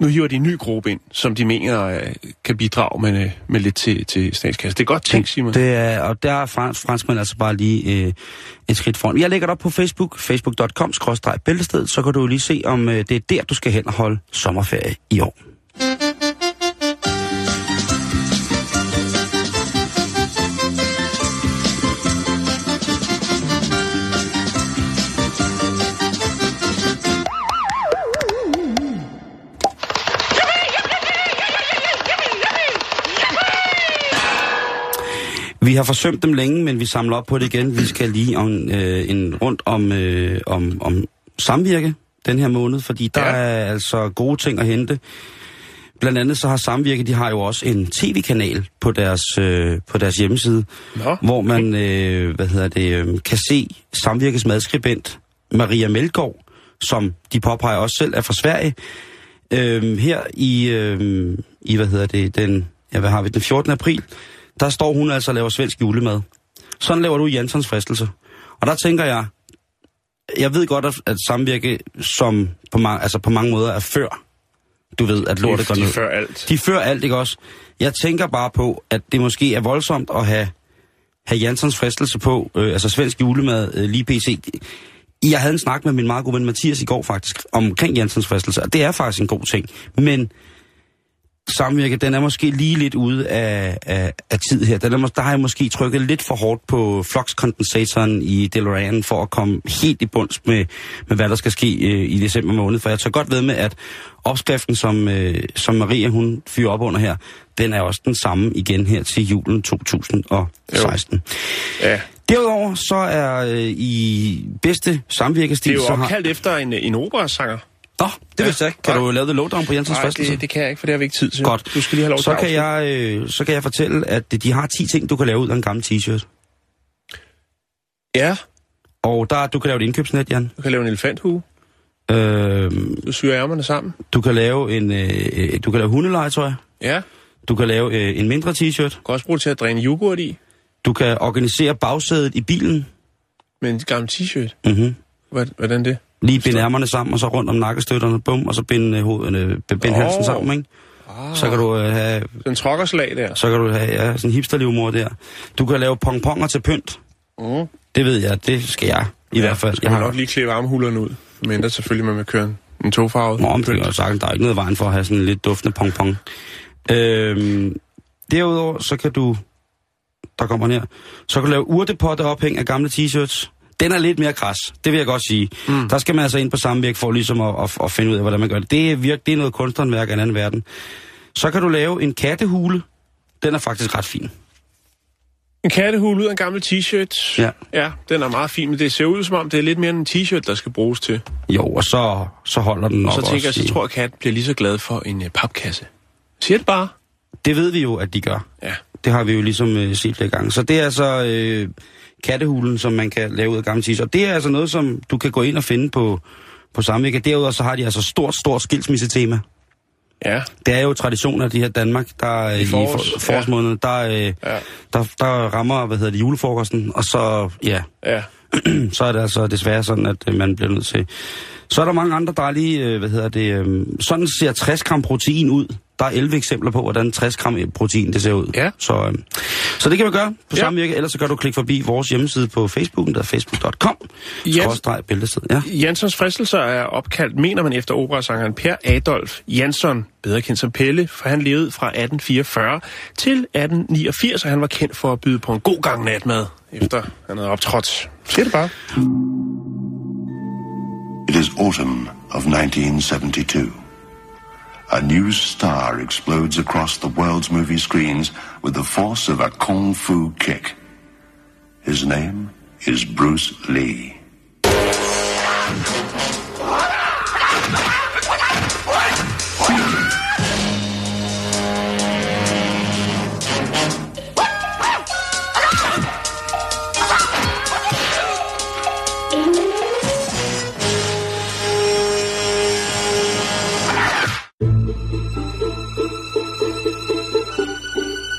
[0.00, 3.30] Nu hiver de en ny gruppe ind, som de mener øh, kan bidrage med, øh,
[3.48, 4.76] med lidt til, til statskassen.
[4.76, 5.54] Det er godt tænkt, Simon.
[5.54, 8.12] Det er, og der er frans, franskmænd altså bare lige øh,
[8.68, 9.18] et skridt foran.
[9.18, 10.92] Jeg lægger det op på Facebook, facebook.com,
[11.44, 13.92] bæltested, så kan du lige se, om øh, det er der, du skal hen og
[13.92, 15.55] holde sommerferie i år.
[35.66, 37.78] Vi har forsømt dem længe, men vi samler op på det igen.
[37.78, 41.04] Vi skal lige om, øh, en rundt om, øh, om, om
[41.38, 41.94] samvirke
[42.26, 43.32] den her måned, fordi der Ja.
[43.32, 44.98] er altså gode ting at hente.
[46.00, 49.98] Blandt andet så har Samvirke, de har jo også en tv-kanal på deres, øh, på
[49.98, 50.64] deres hjemmeside,
[50.96, 55.18] Nå, hvor man øh, hvad hedder det, øh, kan se Samvirkes madskribent
[55.52, 56.36] Maria Melgaard,
[56.80, 58.74] som de påpeger også selv er fra Sverige.
[59.50, 63.72] Øh, her i, øh, i, hvad hedder det, den, ja, hvad har vi, den 14.
[63.72, 64.02] april,
[64.60, 66.20] der står hun altså og laver svensk julemad.
[66.80, 68.08] Sådan laver du Jansons fristelse.
[68.60, 69.26] Og der tænker jeg,
[70.38, 74.22] jeg ved godt, at, at samvirke som på, mange, altså på mange måder er før.
[74.98, 75.88] Du ved, at lortet går de ned.
[75.88, 76.46] før alt.
[76.48, 77.36] De fører alt, ikke også?
[77.80, 80.48] Jeg tænker bare på, at det måske er voldsomt at have,
[81.26, 84.38] have Jansons fristelse på, øh, altså svensk julemad, øh, lige PC.
[85.24, 88.26] Jeg havde en snak med min meget gode ven Mathias i går faktisk, omkring Jansons
[88.26, 89.66] fristelse, og det er faktisk en god ting.
[89.98, 90.32] Men
[91.48, 94.78] samvirke, den er måske lige lidt ude af, af, af tid her.
[94.78, 99.22] Den er, der har jeg måske trykket lidt for hårdt på flux-kondensatoren i DeLorean for
[99.22, 100.64] at komme helt i bunds med,
[101.08, 102.78] med hvad der skal ske øh, i december måned.
[102.78, 103.74] For jeg tør godt ved med, at
[104.24, 107.16] opskriften, som, øh, som Maria hun fyrer op under her,
[107.58, 111.22] den er også den samme igen her til julen 2016.
[111.82, 112.00] Ja.
[112.28, 115.72] Derudover så er øh, i bedste samvirkestil...
[115.72, 116.04] Det er jo så har...
[116.04, 117.58] opkaldt efter en, en operasanger.
[118.00, 118.06] Nå,
[118.38, 118.82] det vidste jeg ikke.
[118.82, 119.04] Kan Nej.
[119.04, 120.98] du lave det lowdown på Jensens Nej, det, det kan jeg ikke, for det har
[120.98, 121.44] vi ikke tid til.
[121.44, 121.70] Godt.
[121.74, 124.42] Du skal lige have lov så til kan, jeg, øh, så kan jeg fortælle, at
[124.42, 126.26] de har 10 ting, du kan lave ud af en gammel t-shirt.
[128.16, 128.36] Ja,
[129.02, 130.50] Og der, du kan lave et indkøbsnet, Jan.
[130.56, 131.42] du kan lave en elefanthue.
[132.10, 132.70] Øh,
[133.06, 133.94] Du syr ærmerne sammen.
[134.12, 136.50] du kan lave en, øh, øh, du kan lave hundelegetøj.
[136.80, 137.00] Ja,
[137.48, 138.82] Du kan lave øh, en mindre t-shirt.
[138.96, 140.36] du kan også bruge det til at dræne yoghurt i.
[140.84, 142.86] Du kan organisere bagsædet i bilen.
[143.62, 144.54] Med en gammel t-shirt.
[144.64, 144.94] Mm-hmm.
[145.30, 145.98] Hvad, hvordan det?
[146.22, 149.34] Lige binde ærmerne sammen, og så rundt om nakkestøtterne, bum, og så binde, øh, hovedet,
[149.34, 150.02] øh, binde Åh.
[150.02, 150.68] halsen sammen, ikke?
[151.18, 153.34] Ah, Så kan du øh, have, Den trokkerslag der.
[153.34, 155.08] så kan du have ja, sådan en hipsterlivmor der.
[155.58, 157.00] Du kan lave pongponger til pynt.
[157.38, 157.66] Mm.
[157.94, 159.76] Det ved jeg, det skal jeg i hvert fald.
[159.76, 161.08] Skal man nok lige klippe armhulerne ud.
[161.42, 163.40] Men der selvfølgelig, man vil køre en, en togfarvet.
[163.40, 165.24] Nå, men det er sagt, der er ikke noget vejen for at have sådan en
[165.26, 166.16] lidt duftende pong-pong.
[166.90, 167.76] Øhm,
[168.30, 169.36] derudover, så kan du...
[170.38, 170.82] Der kommer her.
[171.28, 173.50] Så kan du lave urtepotte ophæng af gamle t-shirts.
[173.80, 175.48] Den er lidt mere kras, det vil jeg godt sige.
[175.68, 175.88] Mm.
[175.88, 178.16] Der skal man altså ind på samme virk for ligesom at, at, at finde ud
[178.16, 178.70] af, hvordan man gør det.
[178.70, 180.64] Det er, virk, det er noget kunsthåndværk af en anden verden.
[181.34, 182.82] Så kan du lave en kattehule.
[183.42, 184.30] Den er faktisk ret fin.
[185.64, 187.34] En kattehul ud af en gammel t-shirt.
[187.42, 187.50] Ja.
[187.72, 189.90] Ja, den er meget fin, men det ser ud som om, det er lidt mere
[189.90, 191.20] end en t-shirt, der skal bruges til.
[191.48, 193.80] Jo, og så, så holder den Og nok så tænker jeg, også så i- tror
[193.80, 195.86] jeg, at katten bliver lige så glad for en uh, papkasse.
[196.40, 196.88] Siger det bare.
[197.44, 198.46] Det ved vi jo, at de gør.
[198.62, 198.74] Ja.
[199.04, 200.52] Det har vi jo ligesom øh, set flere gange.
[200.52, 201.68] Så det er altså øh,
[202.26, 204.00] kattehulen, som man kan lave ud af gamle tis.
[204.00, 206.20] Og det er altså noget, som du kan gå ind og finde på,
[206.74, 207.18] på Samvirke.
[207.18, 209.38] Derudover så har de altså stort, stort skilsmissetema.
[210.24, 210.42] Ja.
[210.66, 213.78] Det er jo tradition af de her Danmark, der øh, I i, forårs, for, forårsmåneden,
[213.82, 214.32] der, øh, Ja.
[214.92, 218.22] der, der rammer, hvad hedder det, julefrokosten, og så, ja, Ja.
[218.92, 221.06] så er det altså desværre sådan, at øh, man bliver nødt til.
[221.70, 225.02] Så er der mange andre dejlige, øh, hvad hedder det, øh, sådan ser 60 gram
[225.02, 225.66] protein ud.
[225.98, 228.46] Der er 11 eksempler på, hvordan 60 gram protein det ser ud.
[228.54, 228.70] Ja.
[228.78, 229.12] Så,
[229.78, 230.56] så det kan man gøre på Ja.
[230.56, 230.60] ja.
[230.60, 233.96] samvirke, ellers så kan du klikke forbi vores hjemmeside på Facebook, der er facebook.com,
[234.46, 234.62] Ja.
[234.62, 235.42] skråstreg bæltested.
[235.50, 235.62] Ja.
[235.72, 241.08] Jansons fristelser er opkaldt, mener man, efter operasangeren Per Adolf Jansson, bedre kendt som Pelle,
[241.08, 242.80] for han levede fra 1844
[243.18, 247.02] til 1889, og han var kendt for at byde på en god gang natmad, efter
[247.28, 248.10] han havde optrådt.
[251.28, 253.72] It is autumn of 1972.
[254.92, 258.30] A new star explodes across the world's movie screens
[258.62, 260.74] with the force of a kung fu kick.
[261.82, 262.50] His name
[262.86, 264.16] is Bruce Lee.